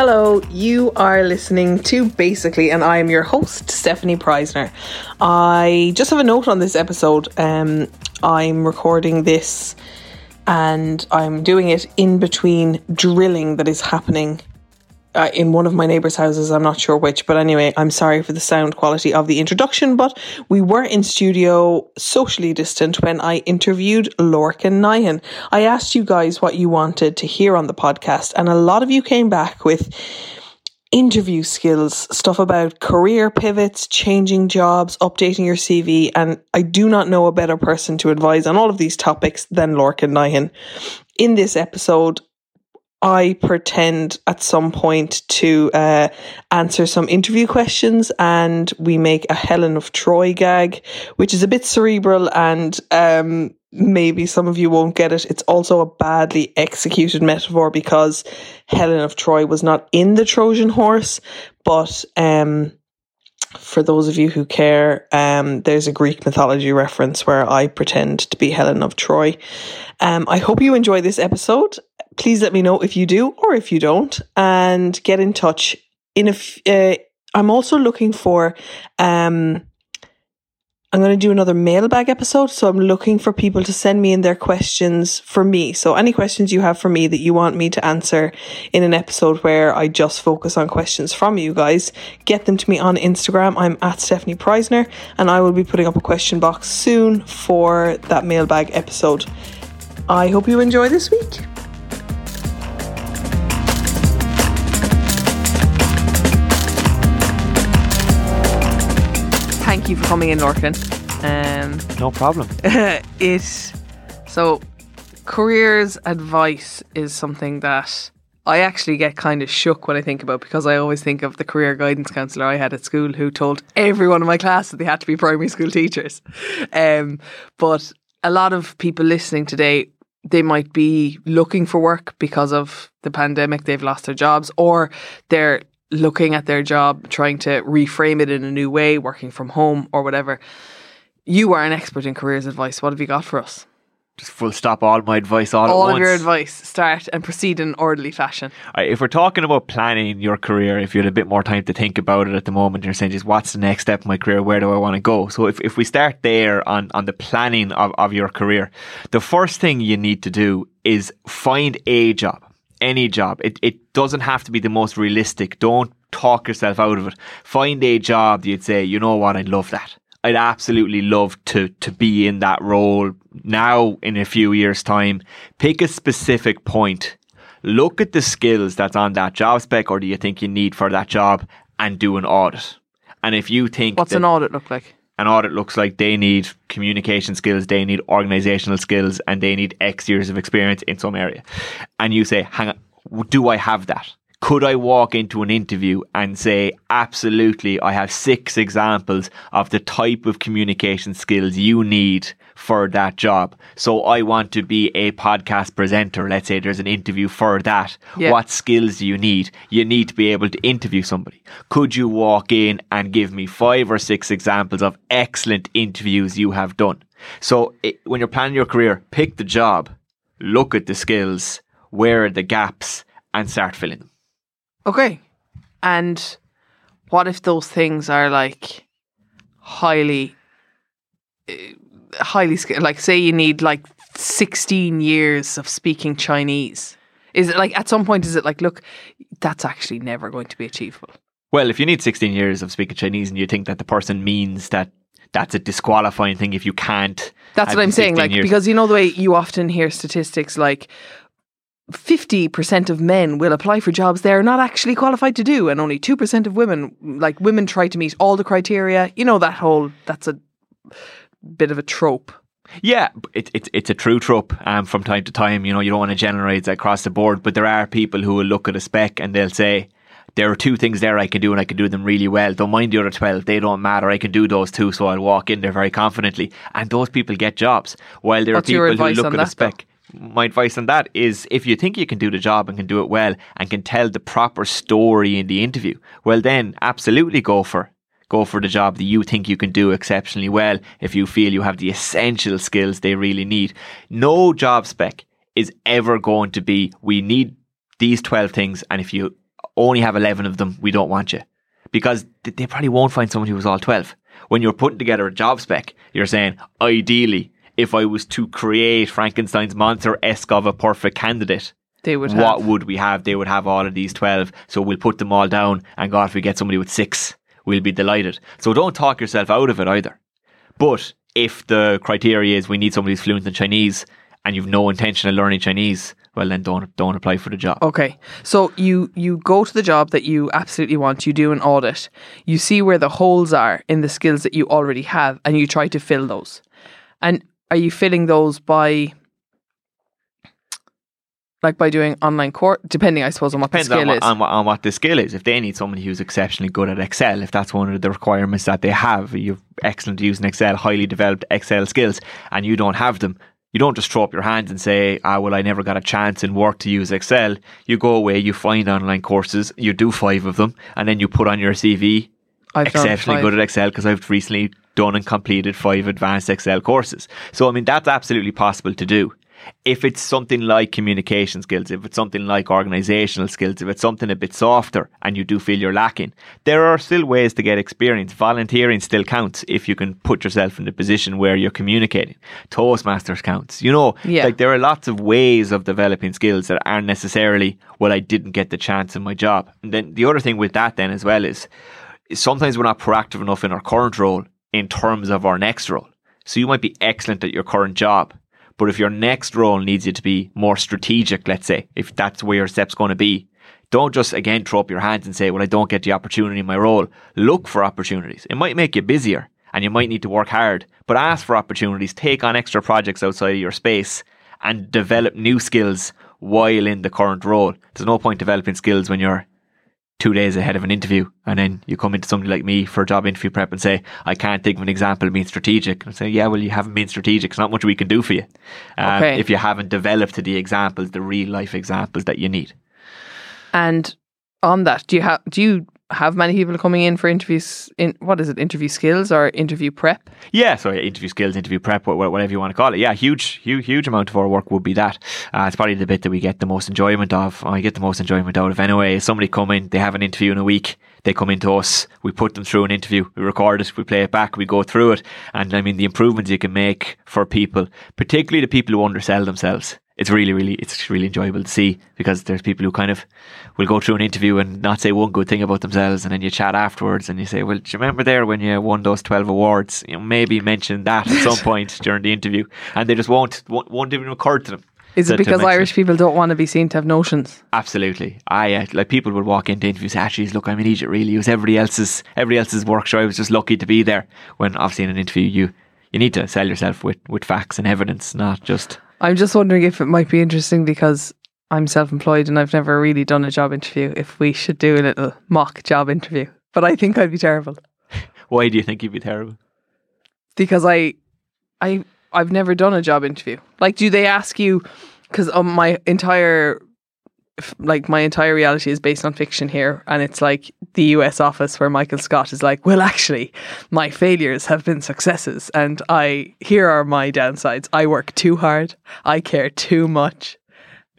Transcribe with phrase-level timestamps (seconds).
[0.00, 4.70] Hello, you are listening to Basically, and I am your host, Stefanie Preissner.
[5.20, 7.26] I just have a note on this episode.
[7.36, 7.88] Um,
[8.22, 9.74] I'm recording this
[10.46, 14.40] and I'm doing it in between drilling that is happening
[15.18, 16.50] uh, in one of my neighbors' houses.
[16.50, 19.96] I'm not sure which, but anyway, I'm sorry for the sound quality of the introduction.
[19.96, 20.16] But
[20.48, 25.20] we were in studio socially distant when I interviewed Lorcan Nyhan.
[25.50, 28.84] I asked you guys what you wanted to hear on the podcast, and a lot
[28.84, 29.92] of you came back with
[30.90, 37.08] interview skills, stuff about career pivots, changing jobs, updating your CV, and I do not
[37.08, 40.50] know a better person to advise on all of these topics than Lorcan Nyhan.
[41.18, 42.20] In this episode,
[43.00, 46.08] I pretend at some point to uh,
[46.50, 50.84] answer some interview questions, and we make a Helen of Troy gag,
[51.16, 55.26] which is a bit cerebral, and um, maybe some of you won't get it.
[55.26, 58.24] It's also a badly executed metaphor because
[58.66, 61.20] Helen of Troy was not in the Trojan horse,
[61.64, 62.72] but um,
[63.56, 68.20] for those of you who care, um, there's a Greek mythology reference where I pretend
[68.30, 69.36] to be Helen of Troy.
[70.00, 71.78] Um, I hope you enjoy this episode
[72.18, 75.76] please let me know if you do or if you don't and get in touch.
[76.14, 76.96] In a f- uh,
[77.34, 78.54] i'm also looking for
[78.98, 79.62] um
[80.92, 84.12] i'm going to do another mailbag episode so i'm looking for people to send me
[84.12, 85.72] in their questions for me.
[85.74, 88.32] So any questions you have for me that you want me to answer
[88.72, 91.92] in an episode where i just focus on questions from you guys
[92.24, 93.54] get them to me on instagram.
[93.56, 94.88] I'm at stefanie preissner
[95.18, 99.26] and i will be putting up a question box soon for that mailbag episode.
[100.08, 101.57] I hope you enjoy this week
[109.78, 110.74] thank you for coming in, Lorcan.
[111.22, 112.48] Um, no problem.
[112.64, 113.72] it
[114.26, 114.60] so
[115.24, 118.10] careers advice is something that
[118.44, 121.36] I actually get kind of shook when I think about because I always think of
[121.36, 124.78] the career guidance counsellor I had at school who told everyone in my class that
[124.78, 126.22] they had to be primary school teachers.
[126.72, 127.20] Um,
[127.56, 127.92] but
[128.24, 129.90] a lot of people listening today
[130.28, 134.90] they might be looking for work because of the pandemic, they've lost their jobs, or
[135.28, 139.50] they're looking at their job, trying to reframe it in a new way, working from
[139.50, 140.40] home or whatever.
[141.24, 142.82] You are an expert in careers advice.
[142.82, 143.66] What have you got for us?
[144.18, 146.52] Just full stop all my advice all, all of your advice.
[146.52, 148.50] Start and proceed in orderly fashion.
[148.76, 151.62] Right, if we're talking about planning your career, if you had a bit more time
[151.64, 154.08] to think about it at the moment, you're saying just what's the next step in
[154.08, 154.42] my career?
[154.42, 155.28] Where do I want to go?
[155.28, 158.72] So if, if we start there on, on the planning of, of your career,
[159.12, 162.47] the first thing you need to do is find a job
[162.80, 163.40] any job.
[163.42, 165.58] It it doesn't have to be the most realistic.
[165.58, 167.14] Don't talk yourself out of it.
[167.44, 169.96] Find a job that you'd say, you know what, I'd love that.
[170.24, 173.12] I'd absolutely love to to be in that role
[173.44, 175.22] now in a few years' time.
[175.58, 177.16] Pick a specific point.
[177.62, 180.74] Look at the skills that's on that job spec or do you think you need
[180.74, 181.46] for that job
[181.78, 182.76] and do an audit.
[183.22, 184.94] And if you think What's an audit look like?
[185.18, 189.76] An audit looks like they need communication skills, they need organizational skills, and they need
[189.80, 191.42] X years of experience in some area.
[191.98, 194.08] And you say, hang on, do I have that?
[194.40, 199.80] Could I walk into an interview and say, absolutely, I have six examples of the
[199.80, 203.56] type of communication skills you need for that job.
[203.74, 206.28] So I want to be a podcast presenter.
[206.28, 207.98] Let's say there's an interview for that.
[208.16, 208.30] Yeah.
[208.30, 209.50] What skills do you need?
[209.70, 211.42] You need to be able to interview somebody.
[211.68, 216.52] Could you walk in and give me five or six examples of excellent interviews you
[216.52, 217.02] have done?
[217.40, 219.90] So it, when you're planning your career, pick the job,
[220.40, 221.60] look at the skills,
[221.90, 223.04] where are the gaps,
[223.34, 224.07] and start filling them.
[224.88, 225.20] Okay.
[225.82, 226.36] And
[227.10, 228.84] what if those things are like
[229.68, 230.34] highly
[231.48, 231.74] eh,
[232.14, 232.82] highly skilled.
[232.82, 236.96] Like, say you need like 16 years of speaking Chinese.
[237.34, 238.82] Is it like at some point, is it like, look,
[239.40, 241.10] that's actually never going to be achievable?
[241.52, 244.24] Well, if you need 16 years of speaking Chinese and you think that the person
[244.24, 244.90] means that
[245.32, 247.32] that's a disqualifying thing if you can't.
[247.54, 248.16] That's what I'm saying.
[248.16, 248.42] Like, years.
[248.42, 250.88] because you know the way you often hear statistics like,
[251.92, 255.98] 50% of men will apply for jobs they're not actually qualified to do and only
[255.98, 259.90] 2% of women like women try to meet all the criteria you know that whole
[260.04, 260.38] that's a
[261.56, 262.32] bit of a trope.
[262.82, 265.64] Yeah, it, it, it's a true trope um, from time to time.
[265.64, 268.34] You know, you don't want to generalize across the board, but there are people who
[268.34, 269.88] will look at a spec and they'll say,
[270.34, 272.52] there are two things there I can do and I can do them really well.
[272.52, 273.46] Don't mind the other 12.
[273.46, 274.10] They don't matter.
[274.10, 274.92] I can do those two.
[274.92, 276.52] So I'll walk in there very confidently.
[276.74, 277.96] And those people get jobs.
[278.20, 279.78] While there What's are people who look at a spec.
[279.78, 279.84] Though?
[280.12, 282.86] My advice on that is if you think you can do the job and can
[282.86, 287.40] do it well and can tell the proper story in the interview, well, then absolutely
[287.40, 287.90] go for
[288.28, 291.52] go for the job that you think you can do exceptionally well if you feel
[291.52, 293.72] you have the essential skills they really need.
[294.10, 295.24] No job spec
[295.56, 297.56] is ever going to be, we need
[297.98, 299.34] these 12 things, and if you
[299.76, 301.40] only have 11 of them, we don't want you.
[301.90, 304.14] Because they probably won't find someone who was all 12.
[304.48, 309.08] When you're putting together a job spec, you're saying, ideally, if I was to create
[309.08, 311.72] Frankenstein's monster esque of a perfect candidate,
[312.02, 312.66] They would what have.
[312.68, 313.24] would we have?
[313.24, 314.52] They would have all of these 12.
[314.66, 315.82] So we'll put them all down.
[315.96, 317.34] And God, if we get somebody with six,
[317.64, 318.40] we'll be delighted.
[318.58, 320.18] So don't talk yourself out of it either.
[320.78, 324.04] But if the criteria is we need somebody who's fluent in Chinese
[324.44, 327.78] and you've no intention of learning Chinese, well then don't don't apply for the job.
[327.82, 328.18] Okay.
[328.42, 332.08] So you you go to the job that you absolutely want, you do an audit.
[332.46, 335.66] You see where the holes are in the skills that you already have and you
[335.66, 336.62] try to fill those.
[337.20, 339.12] And are you filling those by
[341.62, 344.16] like by doing online course depending I suppose on what Depends the skill on what,
[344.16, 344.22] is.
[344.22, 345.34] on, what, on what the skill is.
[345.34, 348.64] If they need somebody who's exceptionally good at Excel, if that's one of the requirements
[348.64, 352.20] that they have, you're excellent at using Excel, highly developed Excel skills,
[352.52, 353.38] and you don't have them,
[353.72, 356.00] you don't just throw up your hands and say, ah, well, I never got a
[356.00, 357.56] chance in work to use Excel.
[357.86, 361.28] You go away, you find online courses, you do five of them, and then you
[361.28, 362.28] put on your CV,
[362.74, 367.28] I've exceptionally good at Excel because I've recently done and completed five advanced Excel courses.
[367.52, 369.32] So, I mean, that's absolutely possible to do.
[369.84, 374.30] If it's something like communication skills, if it's something like organizational skills, if it's something
[374.30, 376.32] a bit softer and you do feel you're lacking,
[376.64, 378.32] there are still ways to get experience.
[378.32, 382.36] Volunteering still counts if you can put yourself in the position where you're communicating.
[382.70, 383.82] Toastmasters counts.
[383.82, 384.44] You know, Yeah.
[384.44, 388.52] like there are lots of ways of developing skills that aren't necessarily, well, I didn't
[388.52, 389.70] get the chance in my job.
[389.82, 391.68] And then the other thing with that then as well is
[392.32, 396.08] sometimes we're not proactive enough in our current role in terms of our next role.
[396.44, 398.34] So you might be excellent at your current job,
[398.76, 402.42] but if your next role needs you to be more strategic, let's say, if that's
[402.42, 403.48] where your step's going to be,
[403.90, 406.60] don't just again throw up your hands and say, well, I don't get the opportunity
[406.60, 407.06] in my role.
[407.36, 408.46] Look for opportunities.
[408.50, 411.56] It might make you busier and you might need to work hard, but ask for
[411.56, 414.22] opportunities, take on extra projects outside of your space
[414.62, 417.74] and develop new skills while in the current role.
[417.94, 419.46] There's no point developing skills when you're
[420.18, 423.02] two days ahead of an interview and then you come into somebody like me for
[423.02, 426.02] a job interview prep and say, I can't think of an example of being strategic.
[426.04, 427.52] And I say, yeah, well, you haven't been strategic.
[427.52, 428.44] it's not much we can do for you.
[428.96, 429.38] Um, Okay.
[429.38, 432.72] If you haven't developed the examples, the real life examples that you need.
[433.72, 434.14] And
[434.62, 438.16] on that, do you have do you have many people coming in for interviews in
[438.20, 440.30] what is it, interview skills or interview prep?
[440.52, 442.98] Yeah, so interview skills, interview prep, wha- wha- whatever you want to call it.
[442.98, 445.18] Yeah, huge, huge, huge amount of our work would be that.
[445.52, 447.62] Uh, it's probably the bit that we get the most enjoyment of.
[447.64, 449.16] I get the most enjoyment out of anyway.
[449.16, 450.96] if Somebody come in, they have an interview in a week.
[451.24, 454.22] They come into us, we put them through an interview, we record it, we play
[454.22, 455.22] it back, we go through it,
[455.52, 459.44] and I mean the improvements you can make for people, particularly the people who undersell
[459.44, 459.98] themselves.
[460.18, 463.24] It's really, really, it's really enjoyable to see because there's people who kind of
[463.76, 466.42] will go through an interview and not say one good thing about themselves, and then
[466.42, 469.22] you chat afterwards and you say, "Well, do you remember there when you won those
[469.22, 470.04] twelve awards?
[470.08, 472.64] You know, maybe mention that at some point during the interview,"
[472.96, 474.84] and they just won't won't, even occur to them.
[475.14, 477.62] Is it because Irish people don't want to be seen to have notions?
[477.72, 478.38] Absolutely.
[478.48, 480.12] I uh, like people would walk into interviews.
[480.12, 481.08] say, Actually, look, I'm an idiot.
[481.08, 483.06] Really, it was everybody else's everybody else's work.
[483.06, 484.26] Sure, I was just lucky to be there.
[484.56, 485.72] When obviously in an interview, you
[486.12, 489.82] you need to sell yourself with with facts and evidence, not just I'm just wondering
[489.82, 491.34] if it might be interesting because
[491.70, 494.12] I'm self-employed and I've never really done a job interview.
[494.16, 497.76] If we should do a little mock job interview, but I think I'd be terrible
[498.48, 499.56] why do you think you'd be terrible?
[500.58, 501.14] because I,
[501.80, 503.58] I, I've never done a job interview.
[503.80, 504.82] Like, do they ask you?
[505.30, 506.82] Because um, my entire,
[507.78, 511.40] like my entire reality is based on fiction here, and it's like the U.S.
[511.40, 513.52] office where Michael Scott is like, well, actually,
[513.90, 517.88] my failures have been successes, and I here are my downsides.
[517.92, 518.94] I work too hard.
[519.24, 520.56] I care too much.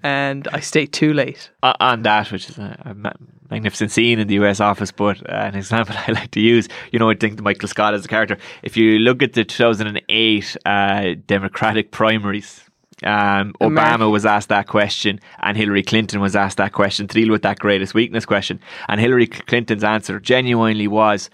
[0.01, 1.51] And I stay too late.
[1.61, 3.11] O- on that, which is a, a ma-
[3.49, 6.99] magnificent scene in the US office, but uh, an example I like to use, you
[6.99, 8.37] know, I think Michael Scott as a character.
[8.63, 12.68] If you look at the 2008 uh, Democratic primaries,
[13.03, 14.03] um, America.
[14.03, 17.41] Obama was asked that question, and Hillary Clinton was asked that question to deal with
[17.43, 18.59] that greatest weakness question.
[18.87, 21.29] And Hillary Clinton's answer genuinely was,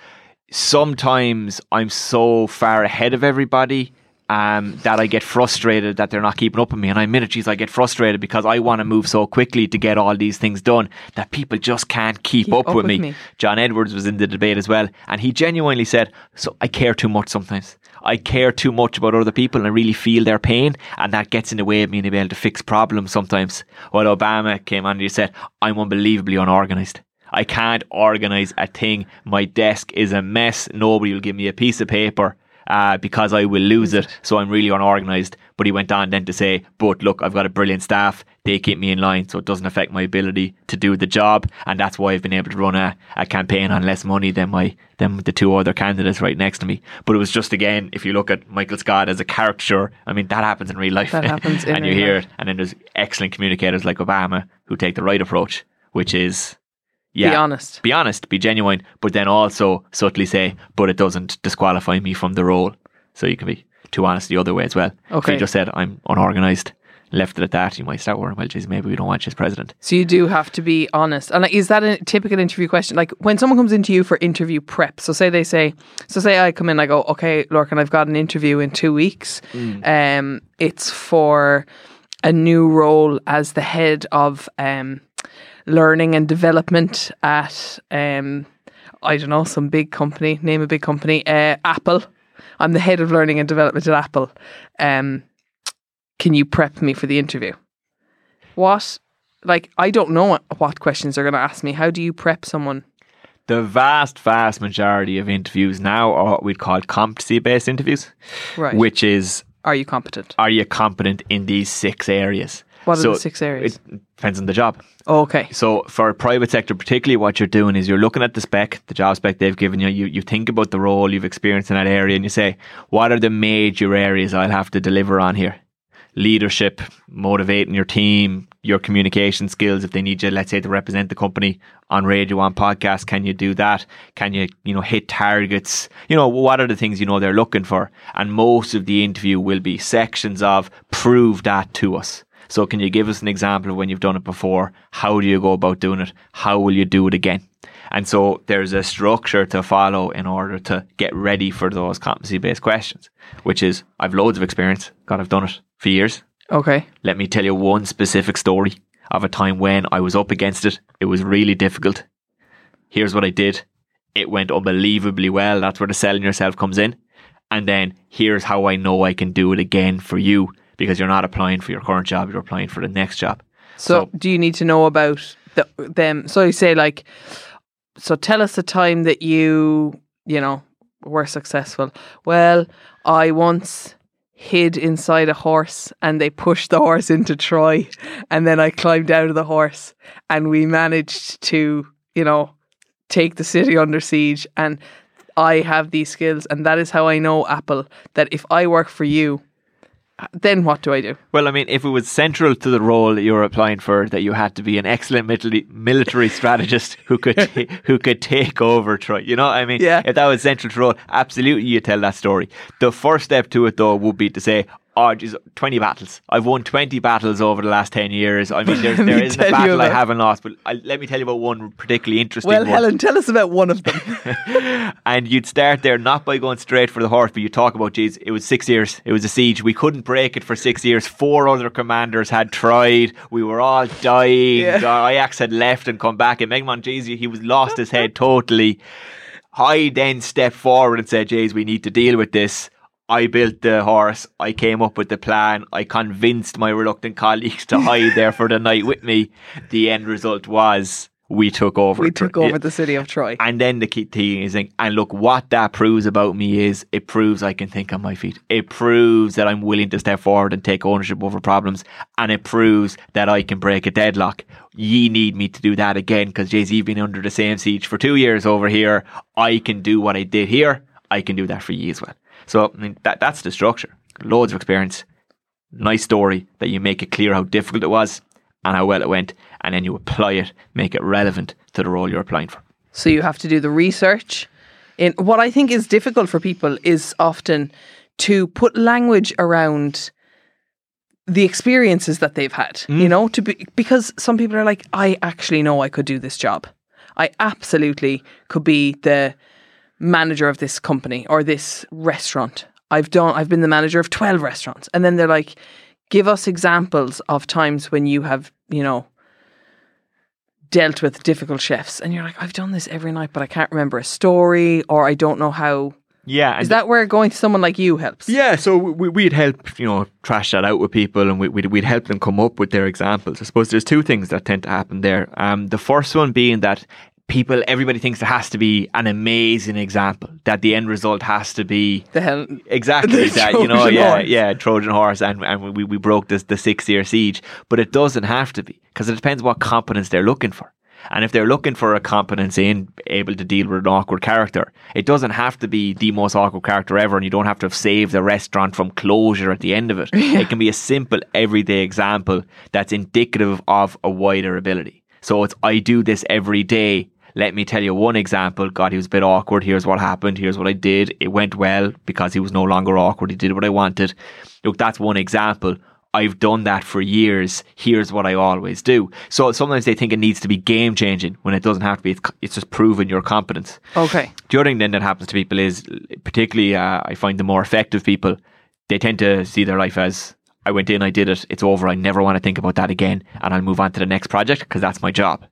[0.52, 3.94] "Sometimes I'm so far ahead of everybody."
[4.30, 6.90] Um, that I get frustrated that they're not keeping up with me.
[6.90, 9.68] And I admit it, geez, I get frustrated because I want to move so quickly
[9.68, 13.14] to get all these things done that people just can't keep, up, with, me.
[13.38, 16.94] John Edwards was in the debate as well, and he genuinely said, "So I care
[16.94, 17.78] too much sometimes.
[18.04, 21.30] I care too much about other people, and I really feel their pain, and that
[21.30, 24.86] gets in the way of me being able to fix problems sometimes." While Obama came
[24.86, 27.02] on and he said, "I'm unbelievably unorganized."
[27.32, 29.06] I can't organize a thing.
[29.26, 30.70] My desk is a mess.
[30.74, 32.36] Nobody will give me a piece of paper
[32.68, 34.08] uh, because I will lose it.
[34.22, 35.38] So I'm really unorganized.
[35.58, 38.26] But he went on then to say, but look, I've got a brilliant staff.
[38.44, 41.50] They keep me in line, so it doesn't affect my ability to do the job.
[41.66, 44.50] And that's why I've been able to run a, a campaign on less money than
[44.50, 46.82] my than the two other candidates right next to me.
[47.06, 50.14] But it was just again, if you look at Michael Scott as a caricature, I
[50.14, 51.12] mean that happens in real life.
[51.12, 52.26] That happens in and you hear life.
[52.26, 52.32] it.
[52.38, 56.58] And then there's excellent communicators like Obama who take the right approach, which is
[57.16, 57.82] Yeah, Be honest.
[57.82, 62.34] Be honest, be genuine, but then also subtly say, but it doesn't disqualify me from
[62.34, 62.76] the role.
[63.14, 64.92] So you can be too honest the other way as well.
[65.10, 65.34] If Okay.
[65.34, 66.74] you just said, I'm unorganized,
[67.14, 69.30] left it at that, you might start worrying, well, geez, maybe we don't want you
[69.30, 69.74] as president.
[69.80, 71.32] So you do have to be honest.
[71.32, 72.98] And like, is that a typical interview question?
[72.98, 75.74] Like when someone comes into you for interview prep, so say they say,
[76.08, 78.92] so say I come in, I go, okay, Lorcan, I've got an interview in two
[78.94, 79.42] weeks.
[79.84, 81.66] Um, it's for
[82.26, 85.00] a new role as the head of um,
[85.66, 88.46] learning and development at, um,
[89.04, 92.04] I don't know, some big company, name a big company, uh, Apple.
[92.60, 94.32] I'm the head of learning and development at Apple.
[94.80, 95.24] Um,
[96.20, 97.54] can you prep me for the interview?
[98.56, 99.00] What,
[99.44, 101.74] like, I don't know what, questions they're going to ask me.
[101.74, 102.86] How do you prep someone?
[103.48, 108.10] The vast, vast majority of interviews now are what we'd call competency based interviews,
[108.58, 108.76] Right.
[108.76, 110.34] which is, Are you competent?
[110.40, 112.64] are you competent in these six areas?
[112.86, 113.76] What are So the six areas?
[113.92, 114.82] It depends on the job.
[115.08, 115.48] Oh, okay.
[115.52, 118.94] So for private sector, particularly what you're doing is you're looking at the spec, the
[118.94, 121.88] job spec they've given you, you, you think about the role you've experienced in that
[121.88, 122.58] area and you say,
[122.90, 125.56] what are the major areas I'll have to deliver on here?
[126.16, 129.84] Leadership, motivating your team, your communication skills.
[129.84, 133.26] If they need you, let's say to represent the company on radio, on podcast, can
[133.26, 133.86] you do that?
[134.16, 135.90] Can you, you know, hit targets?
[136.08, 137.92] You know, what are the things you know they're looking for?
[138.14, 142.24] And most of the interview will be sections of prove that to us.
[142.48, 144.74] So can you give us an example of when you've done it before?
[144.92, 146.14] How do you go about doing it?
[146.34, 147.48] How will you do it again?
[147.92, 152.38] And so there's a structure to follow in order to get ready for those competency
[152.38, 153.10] based questions,
[153.44, 154.92] which is I've loads of experience.
[155.06, 156.24] God, I've done it for years.
[156.52, 156.88] Okay.
[157.04, 158.74] Let me tell you one specific story
[159.12, 160.80] of a time when I was up against it.
[161.00, 162.04] It was really difficult.
[162.90, 163.64] Here's what I did.
[164.14, 165.60] It went unbelievably well.
[165.60, 166.96] That's where the selling yourself comes in.
[167.52, 171.08] And then here's how I know I can do it again for you because you're
[171.08, 173.42] not applying for your current job, you're applying for the next job.
[173.78, 176.28] So, So- do you need to know about the, them?
[176.28, 177.04] So you say like,
[177.98, 180.62] so tell us the time that you, you know,
[181.04, 181.92] were successful.
[182.26, 182.66] Well,
[183.06, 183.96] I once
[184.34, 187.88] hid inside a horse and they pushed the horse into Troy
[188.30, 189.94] and then I climbed out of the horse
[190.30, 192.50] and we managed to, you know,
[193.08, 194.78] take the city under siege and
[195.38, 198.90] I have these skills and that is how I know Apple that if I work
[198.90, 199.42] for you
[200.32, 201.18] then what do I do?
[201.34, 204.08] Well, I mean, if it was central to the role that you were applying for,
[204.10, 208.22] that you had to be an excellent military, military strategist who could ta- who could
[208.22, 210.02] take over Troy, you know, what I mean, Yeah.
[210.06, 212.50] if that was central to the role, absolutely, you tell that story.
[212.80, 216.22] The first step to it, though, would be to say, "Oh, geez, twenty battles.
[216.30, 218.52] I've won twenty battles over the last ten years.
[218.52, 221.20] I mean, there me isn't a battle I haven't lost, but I, let me tell
[221.20, 224.00] you about one particularly interesting Well, one." Helen, tell us about one of them.
[225.06, 227.94] and you'd start there not by going straight for the horse, but you talk about,
[227.94, 229.02] geez, it was six years.
[229.06, 229.64] It was a siege.
[229.64, 231.08] We couldn't break it for six years.
[231.08, 233.14] Four other commanders had tried.
[233.32, 234.60] We were all dying.
[234.60, 235.08] Yeah.
[235.08, 236.42] Ajax had left and come back.
[236.42, 238.80] And Megman, geez, he was lost his head totally.
[239.58, 242.70] I then stepped forward and said, geez, we need to deal with this.
[243.08, 244.26] I built the horse.
[244.40, 245.66] I came up with the plan.
[245.72, 249.30] I convinced my reluctant colleagues to hide there for the night with me.
[249.70, 252.02] The end result was we took over.
[252.02, 253.36] we took over the city of Troy.
[253.40, 257.08] And then the key thing is, and look, what that proves about me is it
[257.08, 258.40] proves I can think on my feet.
[258.50, 261.84] It proves that I'm willing to step forward and take ownership over problems.
[262.18, 264.46] And it proves that I can break a deadlock.
[264.76, 267.86] Ye need me to do that again because Jay Z been under the same siege
[267.86, 269.04] for two years over here.
[269.36, 270.84] I can do what I did here.
[271.12, 272.16] I can do that for ye as well.
[272.48, 273.96] So, I mean, that, that's the structure.
[274.24, 275.04] Loads of experience.
[275.72, 278.22] Nice story that you make it clear how difficult it was
[278.64, 279.34] and how well it went.
[279.62, 282.62] And then you apply it, make it relevant to the role you're applying for.
[282.92, 284.48] So you have to do the research.
[284.98, 287.72] In what I think is difficult for people is often
[288.20, 290.12] to put language around
[291.28, 292.84] the experiences that they've had.
[292.88, 293.10] You mm.
[293.10, 296.38] know, to be because some people are like, I actually know I could do this
[296.38, 296.68] job.
[297.18, 299.34] I absolutely could be the
[300.00, 302.66] manager of this company or this restaurant.
[302.92, 304.90] I've done I've been the manager of 12 restaurants.
[304.94, 305.56] And then they're like,
[306.10, 309.08] give us examples of times when you have, you know,
[310.72, 313.72] dealt with difficult chefs and you're like I've done this every night but I can't
[313.72, 315.94] remember a story or I don't know how
[316.26, 319.80] Yeah, is that where going to someone like you helps Yeah, so we, we'd help,
[319.80, 322.60] you know, trash that out with people and we, we'd, we'd help them come up
[322.60, 323.42] with their examples.
[323.42, 325.30] I suppose there's two things that tend to happen there.
[325.38, 326.86] Um, the first one being that
[327.28, 331.54] people, everybody thinks there has to be an amazing example, that the end result has
[331.54, 334.28] to be the hell exactly The that, you know, Trojan yeah, horse.
[334.28, 337.42] yeah, Trojan horse, and, and we, we broke this, the six year siege.
[337.70, 340.72] But it doesn't have to be because it depends what competence they're looking for.
[341.12, 344.74] And if they're looking for a competence in able to deal with an awkward character,
[344.96, 347.68] it doesn't have to be the most awkward character ever, and you don't have to
[347.68, 350.10] have saved the restaurant from closure at the end of it.
[350.14, 352.42] It can be a simple, everyday example
[352.72, 355.04] that's indicative of a wider ability.
[355.22, 357.10] So it's I do this every day.
[357.36, 358.70] Let me tell you one example.
[358.70, 359.64] God, he was a bit awkward.
[359.64, 360.38] Here's what happened.
[360.38, 361.16] Here's what I did.
[361.20, 363.30] It went well because he was no longer awkward.
[363.30, 364.14] He did what I wanted.
[364.64, 365.76] Look, that's one example.
[366.14, 367.66] I've done that for years.
[367.76, 369.12] Here's what I always do.
[369.28, 372.04] So sometimes they think it needs to be game changing when it doesn't have to
[372.04, 372.12] be.
[372.12, 373.82] It's, it's just proving your competence.
[373.98, 374.32] Okay.
[374.50, 375.84] The other thing then that happens to people is,
[376.24, 378.38] particularly, uh, I find the more effective people,
[378.88, 381.88] they tend to see their life as I went in, I did it, it's over.
[381.88, 384.28] I never want to think about that again, and I'll move on to the next
[384.28, 385.46] project because that's my job.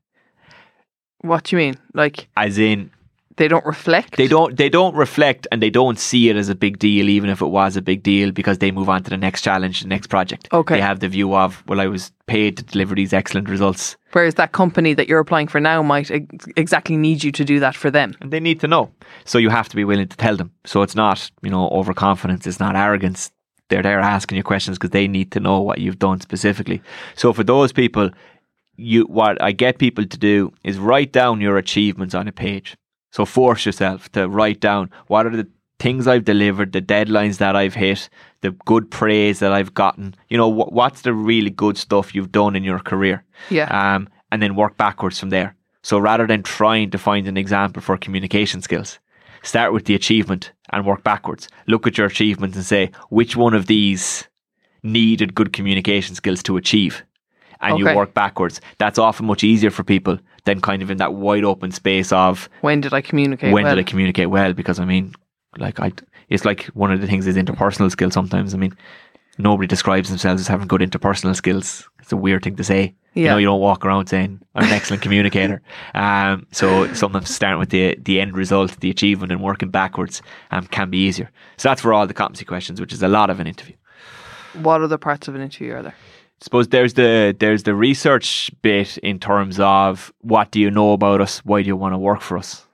[1.24, 1.76] What do you mean?
[1.94, 2.92] Like As in,
[3.38, 4.18] they don't reflect?
[4.18, 7.30] they don't they don't reflect and they don't see it as a big deal, even
[7.32, 9.88] if it was a big deal, because they move on to the next challenge, the
[9.88, 10.48] next project.
[10.52, 10.76] Okay.
[10.76, 14.36] They have the view of, well, I was paid to deliver these excellent results, Whereas
[14.36, 17.76] that company that you're applying for now might ex- exactly need you to do that
[17.76, 18.14] for them.
[18.22, 18.92] and they need to know.
[19.26, 20.52] So you have to be willing to tell them.
[20.66, 22.46] So it's not, you know, overconfidence.
[22.46, 23.32] It's not arrogance.
[23.70, 26.80] They're there asking you questions because they need to know what you've done specifically.
[27.16, 28.12] So for those people,
[28.76, 32.76] you what I get people to do is write down your achievements on a page.
[33.12, 35.48] So force yourself to write down what are the
[35.80, 38.10] things I've delivered, the deadlines that I've hit,
[38.42, 40.16] the good praise that I've gotten.
[40.30, 43.24] You know, what, what's the really good stuff you've done in your career?
[43.50, 43.66] Yeah.
[43.66, 45.56] Um, and then work backwards from there.
[45.84, 49.00] So rather than trying to find an example for communication skills,
[49.44, 51.50] start with the achievement and work backwards.
[51.68, 54.28] Look at your achievements and say which one of these
[54.82, 57.04] needed good communication skills to achieve.
[57.64, 58.62] And you work backwards.
[58.78, 62.50] That's often much easier for people than kind of in that wide open space of
[62.62, 63.54] when did I communicate?
[63.54, 63.76] when well?
[63.76, 64.54] did I communicate well?
[64.54, 65.14] Because I mean,
[65.58, 65.92] like I,
[66.30, 68.14] it's like one of the things is interpersonal skills.
[68.14, 68.76] Sometimes I mean,
[69.38, 71.88] nobody describes themselves as having good interpersonal skills.
[72.00, 72.94] It's a weird thing to say.
[73.14, 73.32] You Yeah.
[73.32, 75.62] know, you don't walk around saying I'm an excellent communicator.
[75.96, 80.66] Um, so sometimes starting with the the end result, the achievement, and working backwards um,
[80.68, 81.30] can be easier.
[81.58, 83.76] So that's for all the competency questions, which is a lot of an interview.
[84.54, 85.96] What other parts of an interview are there?
[86.44, 91.22] Suppose there's the there's the research bit in terms of what do you know about
[91.22, 91.40] us?
[91.46, 92.66] Why do you want to work for us?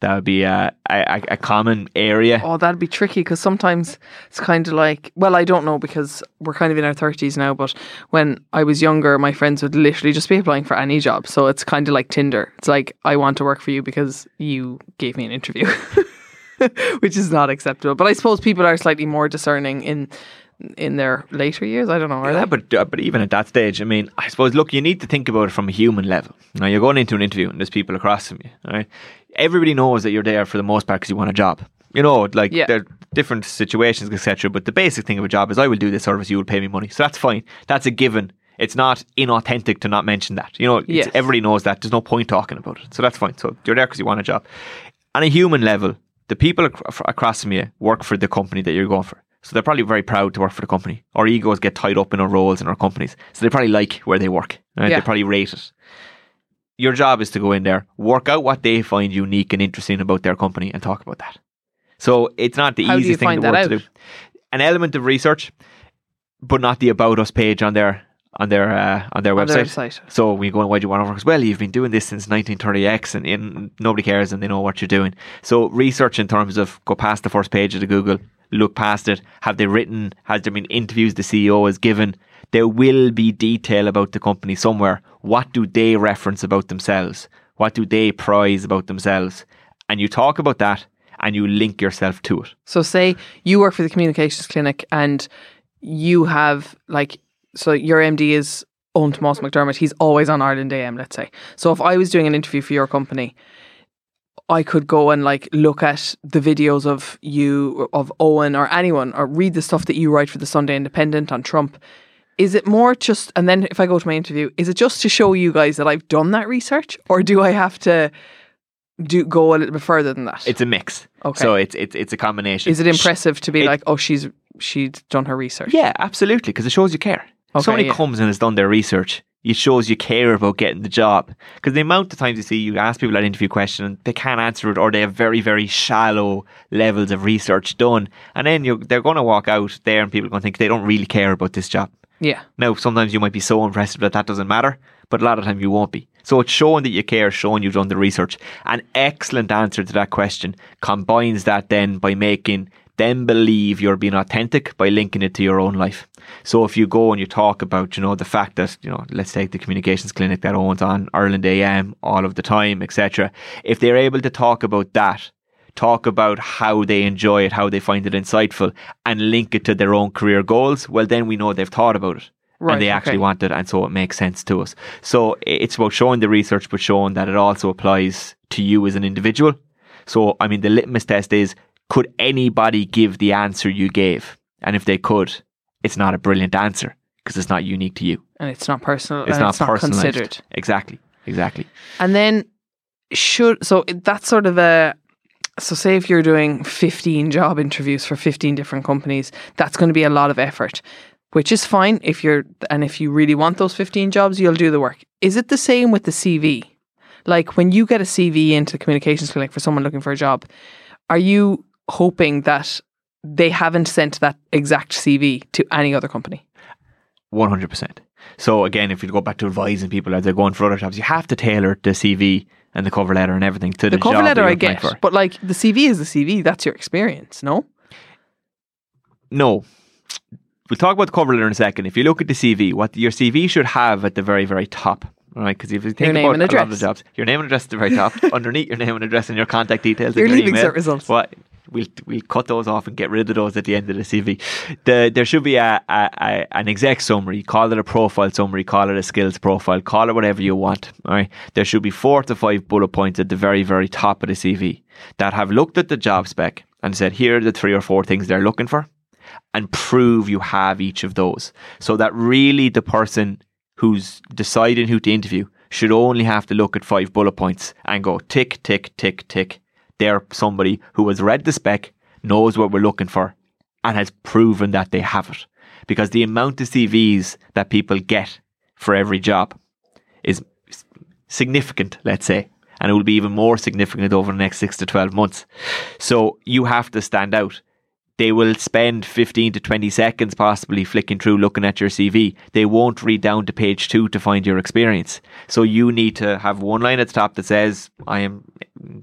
[0.00, 2.40] That would be a a, a common area.
[2.42, 6.22] Oh, that'd be tricky because sometimes it's kind of like, well, I don't know because
[6.40, 7.72] we're kind of in our 30s now, but
[8.10, 11.28] when I was younger, my friends would literally just be applying for any job.
[11.28, 12.52] So it's kind of like Tinder.
[12.58, 15.66] It's like, I want to work for you because you gave me an interview,
[16.98, 17.94] which is not acceptable.
[17.94, 20.08] But I suppose people are slightly more discerning in
[20.76, 21.88] in their later years.
[21.88, 22.44] I don't know, Yeah, they?
[22.44, 25.06] but uh, but even at that stage, I mean, I suppose look, you need to
[25.06, 26.34] think about it from a human level.
[26.54, 28.50] Now you're going into an interview and there's people across from you.
[28.66, 28.88] All right,
[29.36, 31.60] everybody knows that you're there for the most part because you want a job.
[31.94, 32.66] You know, like Yeah.
[32.66, 34.50] there are different situations, etc.
[34.50, 36.44] But the basic thing of a job is, I will do this service, you will
[36.44, 36.88] pay me money.
[36.88, 37.42] So that's fine.
[37.66, 38.32] That's a given.
[38.58, 40.52] It's not inauthentic to not mention that.
[40.58, 41.08] You know, it's, Yes.
[41.14, 41.80] everybody knows that.
[41.80, 42.94] There's no point talking about it.
[42.94, 43.36] So that's fine.
[43.36, 44.44] So you're there because you want a job.
[45.14, 45.96] On a human level,
[46.28, 49.18] the people ac- across from you work for the company that you're going for.
[49.42, 51.04] So they're probably very proud to work for the company.
[51.14, 53.16] Our egos get tied up in our roles in our companies.
[53.32, 54.58] So they probably like where they work.
[54.76, 54.90] Right?
[54.90, 55.00] Yeah.
[55.00, 55.72] They probably rate it.
[56.78, 60.00] Your job is to go in there, work out what they find unique and interesting
[60.00, 61.38] about their company and talk about that.
[61.98, 63.84] So it's not the How easiest thing in the world to do.
[64.52, 65.52] An element of research,
[66.40, 68.02] but not the about us page on their
[68.40, 69.90] on their uh, on their On their website.
[69.90, 70.10] website.
[70.10, 71.22] So we go, and why do you want to work?
[71.24, 74.80] Well, you've been doing this since 1930X and, and nobody cares and they know what
[74.80, 75.14] you're doing.
[75.42, 78.18] So research in terms of go past the first page of the Google,
[78.52, 79.20] look past it.
[79.40, 80.12] Have they written?
[80.24, 82.14] Has there been interviews the CEO has given?
[82.52, 85.00] There will be detail about the company somewhere.
[85.22, 87.28] What do they reference about themselves?
[87.56, 89.44] What do they prize about themselves?
[89.88, 90.84] And you talk about that
[91.20, 92.54] and you link yourself to it.
[92.66, 95.26] So say you work for the communications clinic and
[95.80, 97.18] you have like
[97.54, 101.30] so your MD is Owen Tomas McDermott, he's always on Ireland AM, let's say.
[101.56, 103.34] So if I was doing an interview for your company,
[104.48, 109.12] I could go and like look at the videos of you of Owen or anyone
[109.14, 111.82] or read the stuff that you write for the Sunday Independent on Trump.
[112.38, 115.02] Is it more just and then if I go to my interview, is it just
[115.02, 116.98] to show you guys that I've done that research?
[117.08, 118.10] Or do I have to
[119.02, 120.46] do go a little bit further than that?
[120.46, 121.06] It's a mix.
[121.24, 121.40] Okay.
[121.40, 122.72] So it's it's it's a combination.
[122.72, 125.72] Is it impressive to be it- like, oh, she's she's done her research?
[125.72, 127.24] Yeah, absolutely, because it shows you care.
[127.54, 127.94] Okay, somebody yeah.
[127.94, 131.34] comes and has done their research, it shows you care about getting the job.
[131.56, 134.12] Because the amount of times you see you ask people that interview question and they
[134.12, 138.64] can't answer it, or they have very very shallow levels of research done, and then
[138.64, 140.84] you they're going to walk out there and people are going to think they don't
[140.86, 141.90] really care about this job.
[142.20, 142.42] Yeah.
[142.56, 144.78] Now, sometimes you might be so impressive that that doesn't matter,
[145.10, 146.06] but a lot of time you won't be.
[146.22, 148.38] So it's showing that you care, showing you've done the research.
[148.64, 154.14] An excellent answer to that question combines that then by making them believe you're being
[154.14, 156.06] authentic by linking it to your own life.
[156.44, 159.04] So if you go and you talk about, you know, the fact that, you know,
[159.10, 163.30] let's take the communications clinic that owns on Ireland AM all of the time, etc.
[163.64, 165.30] If they're able to talk about that,
[165.74, 168.72] talk about how they enjoy it, how they find it insightful,
[169.06, 172.18] and link it to their own career goals, well, then we know they've thought about
[172.18, 172.30] it.
[172.60, 173.18] Right, and they actually okay.
[173.18, 174.76] want it, and so it makes sense to us.
[175.00, 178.94] So it's about showing the research, but showing that it also applies to you as
[178.94, 179.54] an individual.
[180.06, 181.56] So, I mean, the litmus test is
[181.88, 184.38] could anybody give the answer you gave?
[184.62, 185.42] And if they could,
[185.82, 188.22] it's not a brilliant answer because it's not unique to you.
[188.40, 189.22] and it's not personal.
[189.24, 190.38] It's and not it's not considered.
[190.52, 190.98] Exactly.
[191.26, 191.66] Exactly.
[192.00, 192.44] And then
[193.12, 194.94] should so that's sort of a
[195.58, 199.94] so say if you're doing 15 job interviews for 15 different companies, that's going to
[199.94, 200.80] be a lot of effort,
[201.32, 204.70] which is fine if you're and if you really want those 15 jobs, you'll do
[204.70, 205.02] the work.
[205.20, 206.64] Is it the same with the CV?
[207.26, 210.16] Like when you get a CV into the communications clinic for someone looking for a
[210.16, 210.44] job,
[211.08, 212.80] are you hoping that
[213.24, 216.46] they haven't sent that exact CV to any other company?
[217.30, 218.00] One hundred percent.
[218.38, 220.96] So again, if you go back to advising people as they're going for other jobs,
[220.96, 224.02] you have to tailor the CV and the cover letter and everything to the, The
[224.02, 224.98] cover letter you're I applying get, for.
[225.00, 226.42] but like the CV is the CV.
[226.42, 227.64] That's your experience, no?
[229.30, 229.64] No.
[230.70, 231.86] We'll talk about the cover letter in a second.
[231.86, 234.66] If you look at the CV, what your CV should have at the very, very
[234.66, 235.04] top,
[235.34, 235.56] right?
[235.56, 237.46] Because if you think name about and a lot of the jobs, your name and
[237.46, 240.26] address at the very top, underneath your name and address and your contact details, Your
[240.26, 240.70] and leaving email.
[240.70, 241.08] cert results.
[241.08, 241.34] What
[241.72, 244.02] we'll we'll cut those off and get rid of those at the end of the
[244.02, 244.40] CV.
[244.84, 247.42] The, there should be a, a, a an exec summary.
[247.42, 248.64] Call it a profile summary.
[248.64, 249.80] Call it a skills profile.
[249.80, 250.92] Call it whatever you want.
[251.06, 251.30] All right.
[251.54, 254.34] There should be four to five bullet points at the very very top of the
[254.34, 254.82] CV
[255.18, 258.04] that have looked at the job spec and said here are the three or four
[258.04, 258.88] things they're looking for,
[259.54, 263.40] and prove you have each of those, so that really the person
[263.76, 268.04] who's deciding who to interview should only have to look at five bullet points and
[268.04, 269.61] go tick, tick, tick, tick.
[270.02, 271.92] They're somebody who has read the spec,
[272.24, 273.36] knows what we're looking for,
[273.84, 275.46] and has proven that they have it.
[275.86, 278.40] Because the amount of CVs that people get
[278.74, 279.56] for every job
[280.24, 280.42] is
[281.28, 282.48] significant, let's say,
[282.80, 285.46] and it will be even more significant over the next six to 12 months.
[286.00, 287.62] So you have to stand out
[288.18, 292.34] they will spend 15 to 20 seconds possibly flicking through looking at your CV.
[292.52, 295.20] They won't read down to page two to find your experience.
[295.48, 298.44] So you need to have one line at the top that says, I am,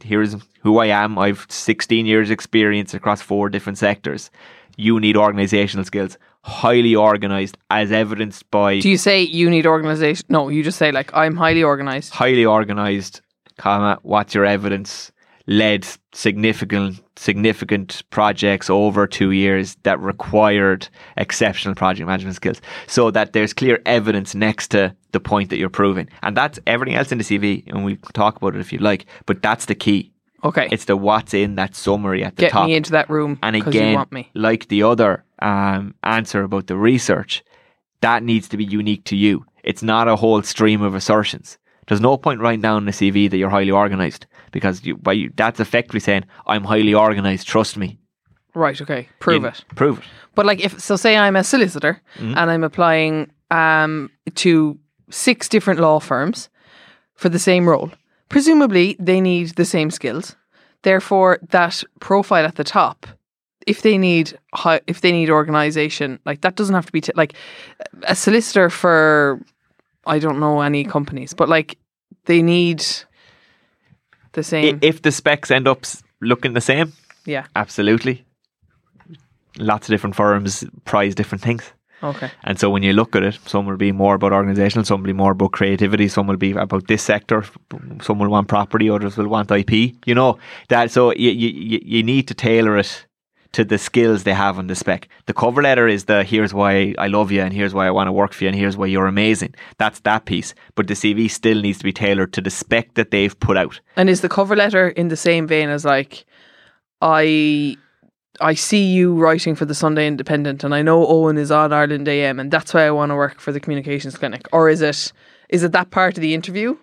[0.04, 1.18] here's who I am.
[1.18, 4.30] I've 16 years experience across four different sectors.
[4.78, 10.26] You need organizational skills, highly organized as evidenced by Do you say you need organization?
[10.30, 12.14] No, you just say like I'm highly organized.
[12.14, 13.22] highly organized,
[13.58, 15.12] comma, what's your evidence?
[15.50, 22.62] Led significant significant projects over two years that required exceptional project management skills.
[22.88, 26.08] So that there's clear evidence next to the point that you're proving.
[26.24, 28.80] And that's everything else in the CV, and we can talk about it if you
[28.80, 30.14] like, but that's the key.
[30.44, 32.68] Okay, It's the what's in that summary at the get top.
[32.68, 34.30] me into that room And again, want me.
[34.36, 37.44] like the other um, answer about the research,
[38.00, 39.46] that needs to be unique to you.
[39.66, 41.58] It's not a whole stream of assertions.
[41.88, 45.14] There's no point writing down in a CV that you're highly organised because you, by
[45.14, 47.98] you, that's effectively saying, I'm highly organised, trust me.
[48.56, 48.82] Right.
[48.82, 49.08] Okay.
[49.20, 49.64] Prove You- it.
[49.76, 50.06] Prove it.
[50.36, 52.38] But like if so, say I'm a solicitor Mm-hmm.
[52.38, 54.78] and I'm applying um to
[55.10, 56.50] six different law firms
[57.16, 57.92] for the same role.
[58.30, 60.36] Presumably, they need the same skills.
[60.84, 63.06] Therefore, that profile at the top,
[63.68, 67.12] if they need hi- if they need organization, like that doesn't have to be t-
[67.16, 67.34] like
[68.04, 69.42] a solicitor for
[70.06, 71.78] I don't know any companies, but like
[72.26, 72.84] they need
[74.40, 74.80] the same.
[74.82, 75.86] If the specs end up
[76.22, 76.94] looking the same,
[77.26, 77.46] yeah.
[77.56, 78.24] absolutely.
[79.58, 81.64] Lots of different firms prize different things.
[82.02, 82.30] Okay.
[82.46, 85.08] And so when you look at it, some will be more about organizational, some will
[85.08, 87.44] be more about creativity, some will be about this sector,
[88.02, 89.72] some will want property, others will want IP.
[90.06, 90.38] You know
[90.70, 90.92] that.
[90.92, 93.06] So you, you- you need to tailor it
[93.52, 95.08] to the skills they have on the spec.
[95.26, 98.08] The cover letter is the here's why I love you and here's why I want
[98.08, 99.56] to work for you and here's why you're amazing.
[99.78, 100.54] That's that piece.
[100.76, 103.80] But the CV still needs to be tailored to the spec that they've put out.
[103.96, 106.26] And is the cover letter in the same vein as like
[107.02, 107.78] I
[108.40, 112.08] I see you writing for the Sunday Independent and I know Owen is on Ireland
[112.08, 115.12] AM and that's why I want to work for the communications clinic or is it
[115.50, 116.78] is it that part of the interview?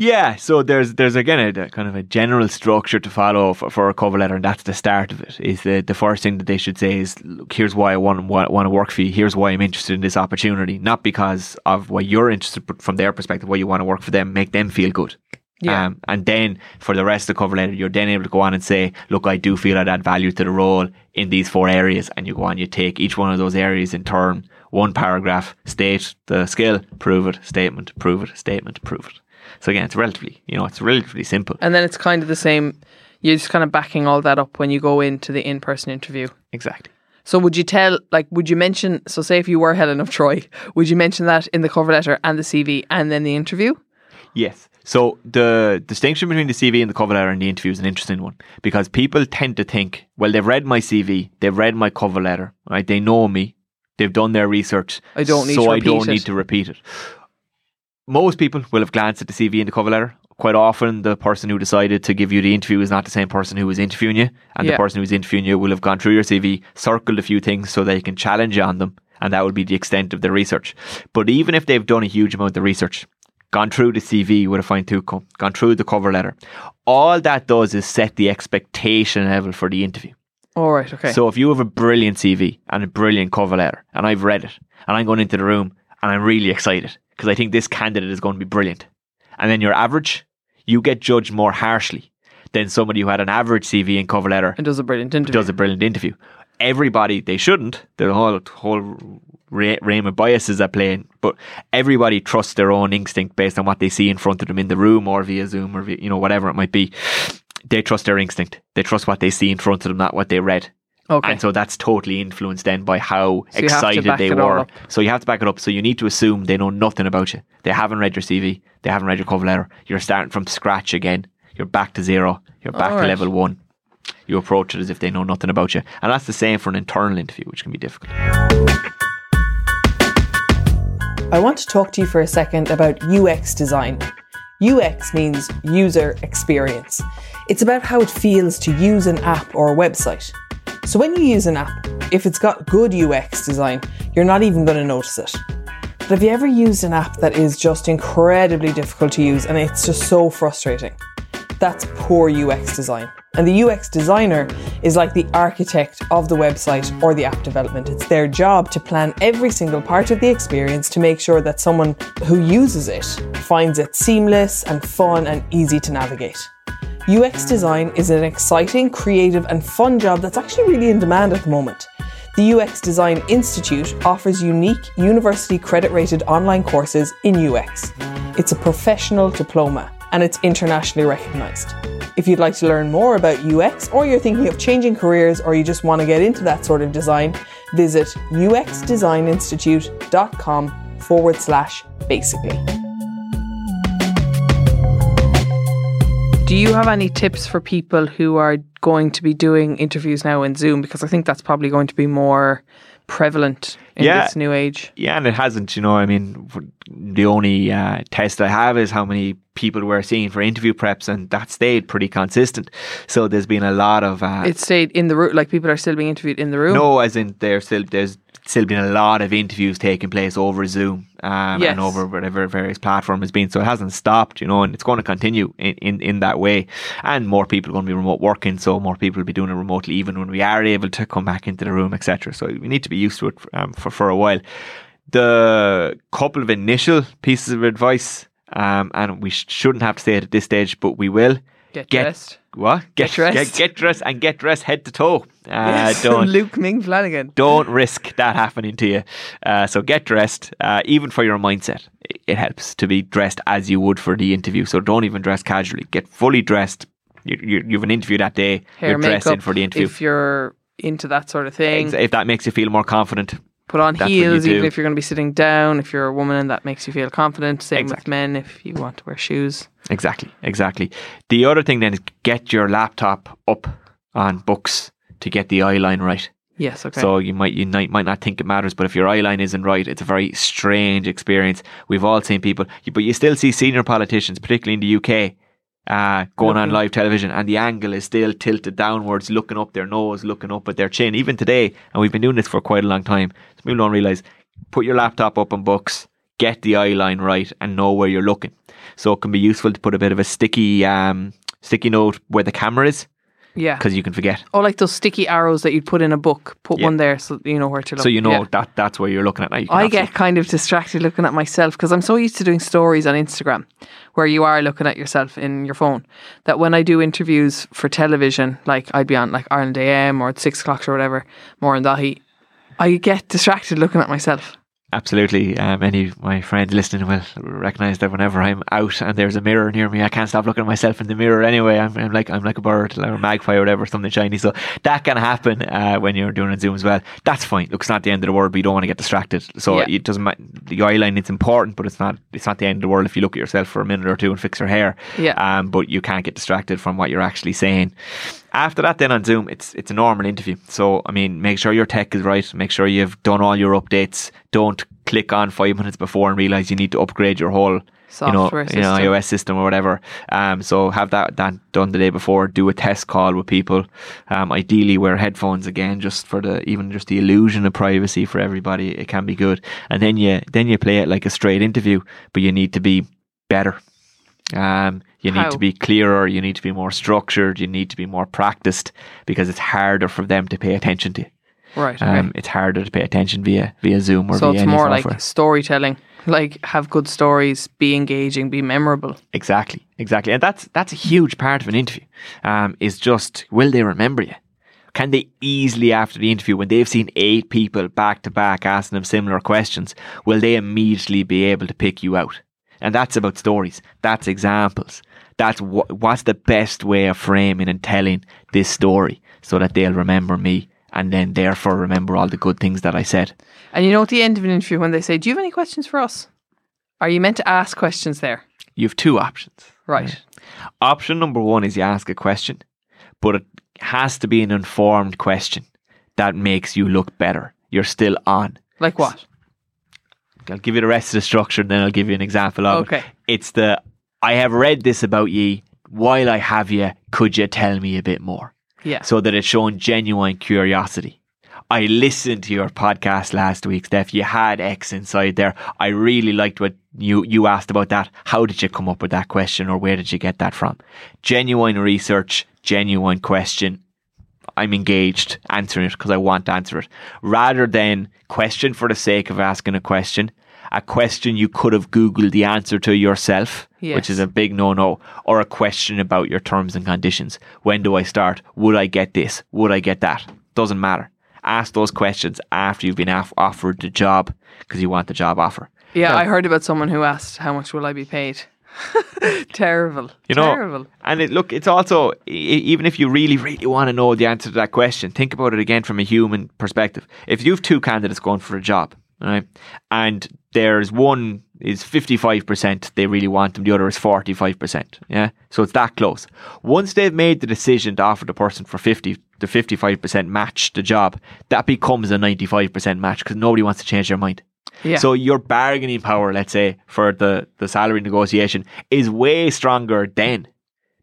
[0.00, 3.68] Yeah, so there's there's again a, a kind of a general structure to follow for,
[3.68, 5.40] for a cover letter, and that's the start of it.
[5.40, 8.24] Is the the first thing that they should say is, look, here's why I want
[8.28, 9.10] want, want to work for you.
[9.10, 12.94] Here's why I'm interested in this opportunity, not because of why you're interested, but from
[12.94, 15.16] their perspective, why you want to work for them, make them feel good.
[15.60, 15.86] Yeah.
[15.86, 18.40] Um, and then for the rest of the cover letter, you're then able to go
[18.40, 21.48] on and say, look, I do feel I'd add value to the role in these
[21.48, 22.08] four areas.
[22.16, 25.56] And you go on, you take each one of those areas in turn, one paragraph,
[25.64, 29.20] state the skill, prove it, statement, prove it, statement, prove it.
[29.60, 31.56] So again, it's relatively, you know, it's relatively simple.
[31.60, 32.78] And then it's kind of the same
[33.20, 36.28] you're just kind of backing all that up when you go into the in-person interview.
[36.52, 36.92] Exactly.
[37.24, 40.10] So would you tell like would you mention so say if you were Helen of
[40.10, 40.42] Troy,
[40.74, 43.74] would you mention that in the cover letter and the CV and then the interview?
[44.34, 44.68] Yes.
[44.84, 47.84] So the distinction between the CV and the cover letter and the interview is an
[47.84, 51.90] interesting one because people tend to think, well, they've read my CV, they've read my
[51.90, 52.86] cover letter, right?
[52.86, 53.54] They know me,
[53.98, 55.00] They've done their research.
[55.16, 56.12] I don't need to so I don't it.
[56.12, 56.76] need to repeat it.
[58.08, 60.14] Most people will have glanced at the CV and the cover letter.
[60.38, 63.28] Quite often, the person who decided to give you the interview is not the same
[63.28, 64.72] person who was interviewing you, and Yeah.
[64.72, 67.68] the person who's interviewing you will have gone through your CV, circled a few things
[67.68, 70.32] so they can challenge you on them, and that would be the extent of their
[70.32, 70.74] research.
[71.12, 73.06] But even if they've done a huge amount of research,
[73.50, 76.34] gone through the CV with a fine tooth comb, gone through the cover letter,
[76.86, 80.12] all that does is set the expectation level for the interview.
[80.56, 80.90] All right.
[80.90, 81.12] Okay.
[81.12, 84.44] So if you have a brilliant CV and a brilliant cover letter, and I've read
[84.44, 87.66] it, and I'm going into the room and I'm really excited because I think this
[87.66, 88.86] candidate is going to be brilliant,
[89.38, 90.24] and then you're average,
[90.66, 92.12] you get judged more harshly
[92.52, 95.32] than somebody who had an average CV and cover letter and does a brilliant interview.
[95.32, 96.14] does a brilliant interview.
[96.60, 97.82] Everybody, they shouldn't.
[97.96, 101.34] The whole whole realm of biases at play, but
[101.72, 104.68] everybody trusts their own instinct based on what they see in front of them in
[104.68, 106.92] the room or via Zoom or via, you know whatever it might be.
[107.68, 108.60] They trust their instinct.
[108.74, 110.70] They trust what they see in front of them, not what they read.
[111.10, 111.32] Okay.
[111.32, 114.66] And so that's totally influenced then by how So you have to excited they were.
[114.88, 115.58] So you have to back it up.
[115.58, 117.40] So you need to assume they know nothing about you.
[117.62, 118.60] They haven't read your CV.
[118.82, 119.70] They haven't read your cover letter.
[119.86, 121.26] You're starting from scratch again.
[121.54, 122.42] You're back to zero.
[122.62, 123.58] You're back All to level one.
[124.26, 125.82] You approach it as if they know nothing about you.
[126.02, 128.12] And that's the same for an internal interview, which can be difficult.
[131.30, 133.98] I want to talk to you for a second about UX design.
[134.62, 137.00] UX means user experience.
[137.48, 140.32] It's about how it feels to use an app or a website.
[140.88, 143.82] So when you use an app, if it's got good UX design,
[144.14, 145.36] you're not even going to notice it.
[145.98, 149.58] But have you ever used an app that is just incredibly difficult to use and
[149.58, 150.94] it's just so frustrating?
[151.60, 153.06] That's poor UX design.
[153.36, 154.48] And the UX designer
[154.82, 157.90] is like the architect of the website or the app development.
[157.90, 161.60] It's their job to plan every single part of the experience to make sure that
[161.60, 163.04] someone who uses it
[163.36, 166.38] finds it seamless and fun and easy to navigate.
[167.08, 171.42] UX design is an exciting, creative, and fun job that's actually really in demand at
[171.42, 171.88] the moment.
[172.36, 177.92] The UX Design Institute offers unique university credit rated online courses in UX.
[178.36, 181.72] It's a professional diploma and it's internationally recognised.
[182.18, 185.54] If you'd like to learn more about UX or you're thinking of changing careers or
[185.54, 187.34] you just want to get into that sort of design,
[187.74, 192.77] visit uxdesigninstitute.com forward slash basically.
[196.48, 200.42] Do you have any tips for people who are going to be doing interviews now
[200.42, 200.80] in Zoom?
[200.80, 202.62] Because I think that's probably going to be more
[203.06, 204.22] prevalent in Yeah.
[204.24, 204.90] this new age.
[204.96, 205.94] Yeah, and it hasn't, you know.
[205.98, 206.48] I mean,
[206.90, 211.06] the only uh, test I have is how many people we're seeing for interview preps,
[211.06, 212.70] and that stayed pretty consistent.
[213.08, 215.76] So there's been a lot of uh, It stayed in the room, like people are
[215.76, 216.72] still being interviewed in the room.
[216.72, 218.16] no, as in there's still there's
[218.48, 221.72] still been a lot of interviews taking place over Zoom um, Yes.
[221.72, 223.50] and over whatever various platform has been.
[223.50, 226.38] So it hasn't stopped, you know, and it's going to continue in, in, in that
[226.40, 226.66] way.
[227.02, 229.50] And more people are going to be remote working, so more people will be doing
[229.50, 232.32] it remotely, even when we are able to come back into the room, etc.
[232.32, 234.40] So we need to be used to it um, for for a while.
[235.10, 240.16] The couple of initial pieces of advice, um, and we sh- shouldn't have to say
[240.16, 241.38] it at this stage, but we will.
[241.78, 242.38] Get, Get dressed.
[242.54, 242.84] What?
[242.96, 243.34] Get dressed.
[243.34, 245.16] Get, get dressed and get dressed head to toe.
[245.46, 247.32] Uh, Yes, don't Luke Ming Flanagan.
[247.34, 249.02] don't risk that happening to you.
[249.46, 251.86] Uh, so get dressed, uh, even for your mindset.
[252.10, 254.64] It, it helps to be dressed as you would for the interview.
[254.64, 255.86] So don't even dress casually.
[255.90, 256.86] Get fully dressed.
[257.24, 258.62] You, you, you have an interview that day.
[258.78, 259.86] Hair, you're dressed in for the interview.
[259.86, 263.34] If you're into that sort of thing, If that makes you feel more confident,
[263.68, 265.78] put on That's heels, even if you're going to be sitting down.
[265.78, 267.62] If you're a woman and that makes you feel confident.
[267.62, 269.68] Same with men if you want to wear shoes.
[269.90, 270.90] Exactly, exactly.
[271.28, 273.66] The other thing then is get your laptop up
[274.14, 276.28] on books to get the eye line right.
[276.58, 277.00] Yes, okay.
[277.00, 279.40] So you might you might, might not think it matters, but if your eye line
[279.40, 281.62] isn't right, it's a very strange experience.
[281.86, 285.36] We've all seen people, but you still see senior politicians, particularly in the UK,
[285.86, 289.86] uh, going on live television, and the angle is still tilted downwards, looking up their
[289.86, 291.14] nose, looking up at their chin.
[291.14, 293.32] Even today, and we've been doing this for quite a long time.
[293.56, 294.22] So people don't realize.
[294.72, 298.22] Put your laptop up on books, get the eye line right, and know where you're
[298.22, 298.52] looking.
[298.96, 302.18] So it can be useful to put a bit of a sticky um, sticky note
[302.28, 303.06] where the camera is,
[303.54, 303.76] yeah.
[303.76, 304.42] because you can forget.
[304.54, 306.56] Oh, like those sticky arrows that you'd put in a book.
[306.62, 306.84] Put Yeah.
[306.86, 308.02] one there so you know where to look.
[308.02, 308.44] So you know Yeah.
[308.52, 309.50] that that's where you're looking at.
[309.50, 312.60] Now I get kind of distracted looking at myself because I'm so used to doing
[312.60, 313.64] stories on Instagram
[314.14, 316.04] where you are looking at yourself in your phone
[316.44, 320.28] that when I do interviews for television, like I'd be on like Ireland AM or
[320.28, 321.24] at six o'clock or whatever,
[321.60, 322.20] Maura and Dáithí,
[322.80, 324.56] I get distracted looking at myself.
[324.90, 325.58] Absolutely.
[325.58, 329.42] Um, any of my friends listening will recognise that whenever I'm out and there's a
[329.42, 331.78] mirror near me, I can't stop looking at myself in the mirror anyway.
[331.78, 334.38] I'm, I'm like I'm like a bird or a magpie or whatever, something shiny.
[334.38, 337.02] So that can happen uh, when you're doing a Zoom as well.
[337.24, 337.68] That's fine.
[337.70, 339.44] Look, it's not the end of the world, but you don't want to get distracted.
[339.60, 339.84] So Yeah.
[339.90, 340.42] it doesn't matter.
[340.62, 343.04] the eye line it's important, but it's not it's not the end of the world
[343.04, 344.96] if you look at yourself for a minute or two and fix your hair.
[345.18, 345.34] Yeah.
[345.58, 347.92] Um, but you can't get distracted from what you're actually saying.
[348.52, 350.56] After that, then on Zoom, it's it's a normal interview.
[350.68, 352.54] So I mean, make sure your tech is right.
[352.54, 354.30] Make sure you've done all your updates.
[354.52, 357.80] Don't click on five minutes before and realize you need to upgrade your whole
[358.10, 358.78] Software you know, system.
[358.78, 360.00] you know, iOS system or whatever.
[360.30, 362.48] Um, so have that, that done the day before.
[362.48, 363.84] Do a test call with people.
[364.28, 368.40] Um, ideally wear headphones again, just for the even just the illusion of privacy for
[368.40, 368.96] everybody.
[368.98, 372.00] It can be good, and then you then you play it like a straight interview,
[372.32, 373.04] but you need to be
[373.48, 373.78] better.
[374.54, 376.26] Um, you need to be clearer.
[376.26, 377.60] You need to be more structured.
[377.60, 378.92] You need to be more practiced
[379.26, 381.24] because it's harder for them to pay attention to.
[381.76, 382.00] Right.
[382.00, 382.18] Okay.
[382.18, 384.88] Um, it's harder to pay attention via via Zoom or via so via it's more
[384.88, 385.12] software.
[385.12, 385.96] like storytelling.
[386.26, 389.16] Like have good stories, be engaging, be memorable.
[389.32, 392.04] Exactly, exactly, and that's that's a huge part of an interview.
[392.44, 394.34] Um, is just will they remember you?
[394.94, 398.96] Can they easily after the interview, when they've seen eight people back to back asking
[398.96, 402.40] them similar questions, will they immediately be able to pick you out?
[402.80, 403.82] And that's about stories.
[404.02, 405.02] That's examples.
[405.36, 409.92] That's wh- what's the best way of framing and telling this story so that they'll
[409.92, 413.32] remember me and then therefore remember all the good things that I said.
[413.72, 415.40] And you know, at the end of an interview, when they say, "Do you have
[415.40, 416.28] any questions for us?"
[417.00, 418.44] Are you meant to ask questions there?
[418.74, 419.66] You have two options.
[419.86, 420.20] Right.
[420.80, 422.62] Option number one is you ask a question,
[423.20, 423.46] but it
[423.80, 425.64] has to be an informed question
[426.16, 427.54] that makes you look better.
[427.70, 428.58] You're still on.
[428.80, 429.24] Like what?
[430.50, 432.66] I'll give you the rest of the structure and then I'll give you an example
[432.66, 432.98] of Okay.
[432.98, 433.04] it.
[433.26, 433.80] It's the
[434.22, 435.62] I have read this about ye.
[435.90, 438.52] While I have you, could you tell me a bit more?
[438.84, 439.02] Yeah.
[439.02, 441.20] So that it's shown genuine curiosity.
[441.70, 444.14] I listened to your podcast last week, Steph.
[444.14, 445.54] You had X inside there.
[445.80, 448.08] I really liked what you, you asked about that.
[448.24, 450.78] How did you come up with that question or where did you get that from?
[451.22, 453.82] Genuine research, genuine question.
[454.56, 456.88] I'm engaged answering it because I want to answer it.
[457.22, 460.30] Rather than question for the sake of asking a question,
[460.72, 464.72] a question you could have Googled the answer to yourself, which is a big no
[464.72, 467.38] no, or a question about your terms and conditions.
[467.62, 468.42] When do I start?
[468.56, 469.42] Would I get this?
[469.52, 470.24] Would I get that?
[470.54, 471.10] Doesn't matter.
[471.44, 475.38] Ask those questions after you've been off- offered the job because you want the job
[475.38, 475.68] offer.
[475.94, 476.18] Yeah, No.
[476.18, 478.42] I heard about someone who asked, "How much will I be paid?"
[479.52, 480.10] Terrible.
[480.28, 480.86] You know, Terrible.
[481.04, 484.26] and it, look, it's also e- even if you really, really want to know the
[484.26, 487.06] answer to that question, think about it again from a human perspective.
[487.26, 489.44] If you have two candidates going for a job, right,
[489.90, 494.34] and there's one is fifty five percent they really want them, the other is forty
[494.34, 494.98] five percent.
[495.08, 496.26] Yeah, so it's that close.
[496.62, 500.28] Once they've made the decision to offer the person for fifty, the fifty five percent
[500.28, 504.08] match the job, that becomes a ninety five percent match because nobody wants to change
[504.08, 504.42] their mind.
[504.84, 504.98] Yeah.
[504.98, 510.46] So your bargaining power, let's say, for the, the salary negotiation is way stronger then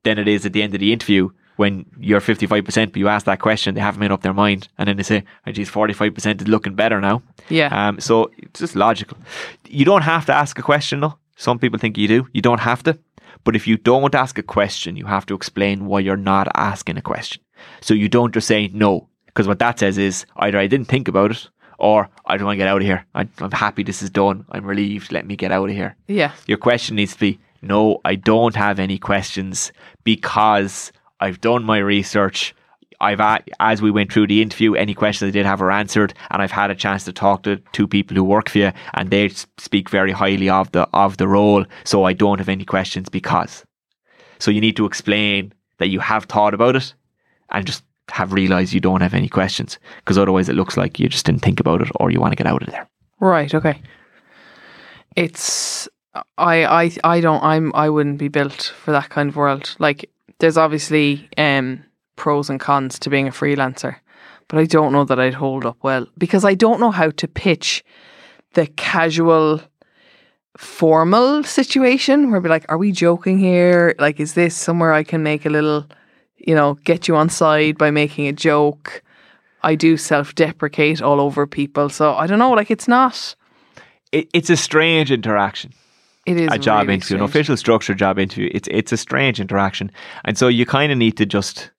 [0.04, 3.26] than it is at the end of the interview when you're 55%, but you ask
[3.26, 4.68] that question, they haven't made up their mind.
[4.78, 7.22] And then they say, oh, geez, 45% is looking better now.
[7.50, 7.70] Yeah.
[7.88, 9.18] Um, so it's just logical.
[9.68, 11.18] You don't have to ask a question, though.
[11.38, 12.28] Some people think you do.
[12.34, 12.98] You don't have to.
[13.44, 16.98] But if you don't ask a question, you have to explain why you're not asking
[16.98, 17.42] a question.
[17.82, 21.08] So you don't just say no, because what that says is either I didn't think
[21.08, 23.06] about it or I don't want to get out of here.
[23.14, 24.46] I, I'm happy this is done.
[24.50, 25.12] I'm relieved.
[25.12, 25.96] Let me get out of here.
[26.08, 26.32] yeah.
[26.48, 29.72] Your question needs to be no, I don't have any questions
[30.04, 32.54] because I've done my research.
[33.02, 36.42] I've as we went through the interview, any questions I did have are answered, and
[36.42, 39.30] I've had a chance to talk to two people who work for you, and they
[39.58, 41.66] speak very highly of the of the role.
[41.84, 43.66] So I don't have any questions because.
[44.40, 46.94] So you need to explain that you have thought about it,
[47.50, 51.10] and just have realised you don't have any questions, because otherwise it looks like you
[51.10, 52.88] just didn't think about it or you want to get out of there.
[53.20, 53.54] Right.
[53.54, 53.82] Okay.
[55.16, 55.90] It's
[56.38, 59.76] I I I don't I'm I wouldn't be built for that kind of world.
[59.80, 60.10] Like
[60.46, 61.84] there's obviously um
[62.16, 63.96] pros and cons to being a freelancer,
[64.48, 67.28] but I don't know that I'd hold up well because I don't know how to
[67.28, 67.84] pitch
[68.54, 69.60] the casual
[70.56, 73.96] formal situation where I'd be like, are we joking here?
[73.98, 75.88] Like, is this somewhere I can make a little,
[76.38, 79.02] you know, get you on side by making a joke?
[79.64, 81.90] I do self deprecate all over people.
[81.90, 83.36] So I don't know, like, it's not,
[84.12, 85.74] It, it's a strange interaction.
[86.26, 88.50] It is a job really interview, an official structured job interview.
[88.54, 89.92] It's it's a strange interaction,
[90.24, 91.72] and so you kind of need to just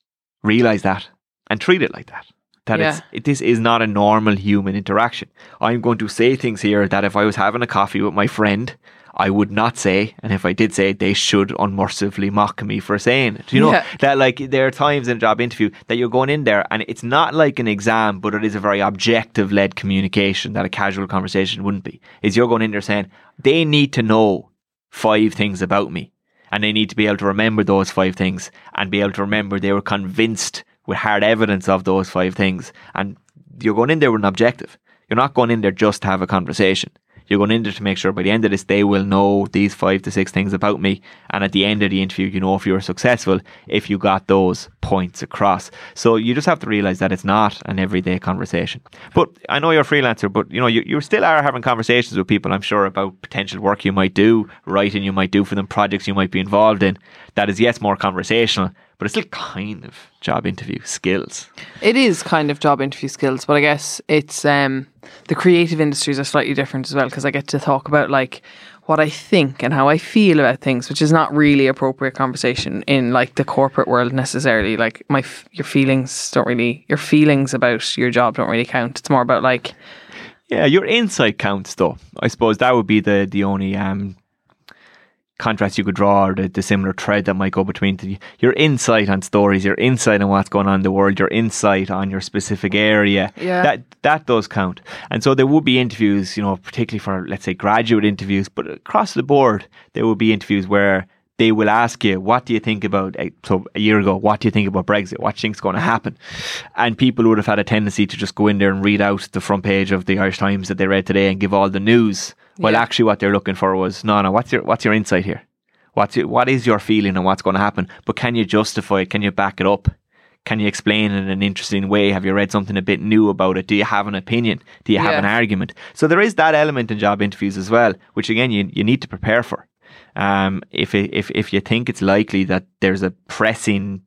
[0.43, 1.09] realize that
[1.51, 2.27] and treat it like that.
[2.67, 3.05] That it's Yeah.
[3.13, 5.29] it, this is not a normal human interaction.
[5.61, 8.27] I'm going to say things here that if I was having a coffee with my
[8.27, 8.77] friend,
[9.19, 12.81] I would not say, and if I did say, it, they should unmercifully mock me
[12.81, 13.53] for saying it.
[13.53, 13.85] You know Yeah.
[14.01, 16.85] that like there are times in a job interview that you're going in there and
[16.87, 20.69] it's not like an exam, but it is a very objective led communication that a
[20.69, 22.01] casual conversation wouldn't be.
[22.23, 24.51] Is you're going in there saying they need to know
[24.91, 26.13] five things about me
[26.53, 29.23] and they need to be able to remember those five things and be able to
[29.23, 33.17] remember they were convinced with hard evidence of those five things and
[33.63, 36.23] you're going in there with an objective you're not going in there just to have
[36.23, 36.91] a conversation
[37.29, 39.47] You're going in there to make sure by the end of this, they will know
[39.53, 41.01] these five to six things about me.
[41.31, 43.99] And at the end of the interview, you know if you were successful, if you
[43.99, 45.71] got those points across.
[45.95, 48.81] So you just have to realize that it's not an everyday conversation.
[49.15, 52.17] But I know you're a freelancer, but you know, you, you still are having conversations
[52.17, 55.57] with people, I'm sure, about potential work you might do, writing you might do for
[55.57, 56.97] them, projects you might be involved in.
[57.35, 61.49] That is, yes, more conversational, but it's still kind of job interview skills.
[61.83, 64.87] It is kind of job interview skills, but I guess it's um,
[65.29, 68.43] the creative industries are slightly different as well because I get to talk about like
[68.87, 72.83] what I think and how I feel about things, which is not really appropriate conversation
[72.83, 74.77] in like the corporate world necessarily.
[74.77, 78.99] Like my your feelings don't really your feelings about your job don't really count.
[78.99, 79.75] It's more about like
[80.49, 81.99] yeah, your insight counts though.
[82.21, 84.17] I suppose that would be the the only um
[85.39, 88.53] contrast you could draw or the, the similar thread that might go between the, your
[88.55, 92.11] insight on stories, your insight on what's going on in the world, your insight on
[92.11, 93.33] your specific area.
[93.37, 93.63] Yeah.
[93.63, 94.81] That that does count.
[95.11, 98.71] And so there would be interviews, you know, particularly for let's say graduate interviews, but
[98.71, 101.07] across the board there will be interviews where
[101.39, 104.41] they will ask you, what do you think about, eh, so a year ago, what
[104.41, 105.19] do you think about Brexit?
[105.19, 106.17] What do you think's going to happen?
[106.77, 109.29] And people would have had a tendency to just go in there and read out
[109.33, 111.81] the front page of the Irish Times that they read today and give all the
[111.81, 112.83] news well, yeah.
[112.83, 114.31] actually, what they're looking for was no, no.
[114.31, 115.43] What's your what's your insight here?
[115.95, 117.89] What's your, what is your feeling and what's going to happen?
[118.05, 119.11] But can you justify it?
[119.11, 119.89] Can you back it up?
[120.45, 122.13] Can you explain it in an interesting way?
[122.13, 123.67] Have you read something a bit new about it?
[123.67, 124.63] Do you have an opinion?
[124.85, 125.19] Do you have yeah.
[125.19, 125.73] an argument?
[125.95, 129.03] So there is that element in job interviews as well, which again you, you need
[129.03, 129.67] to prepare for.
[130.15, 134.03] Um, if if if you think it's likely that there's a pressing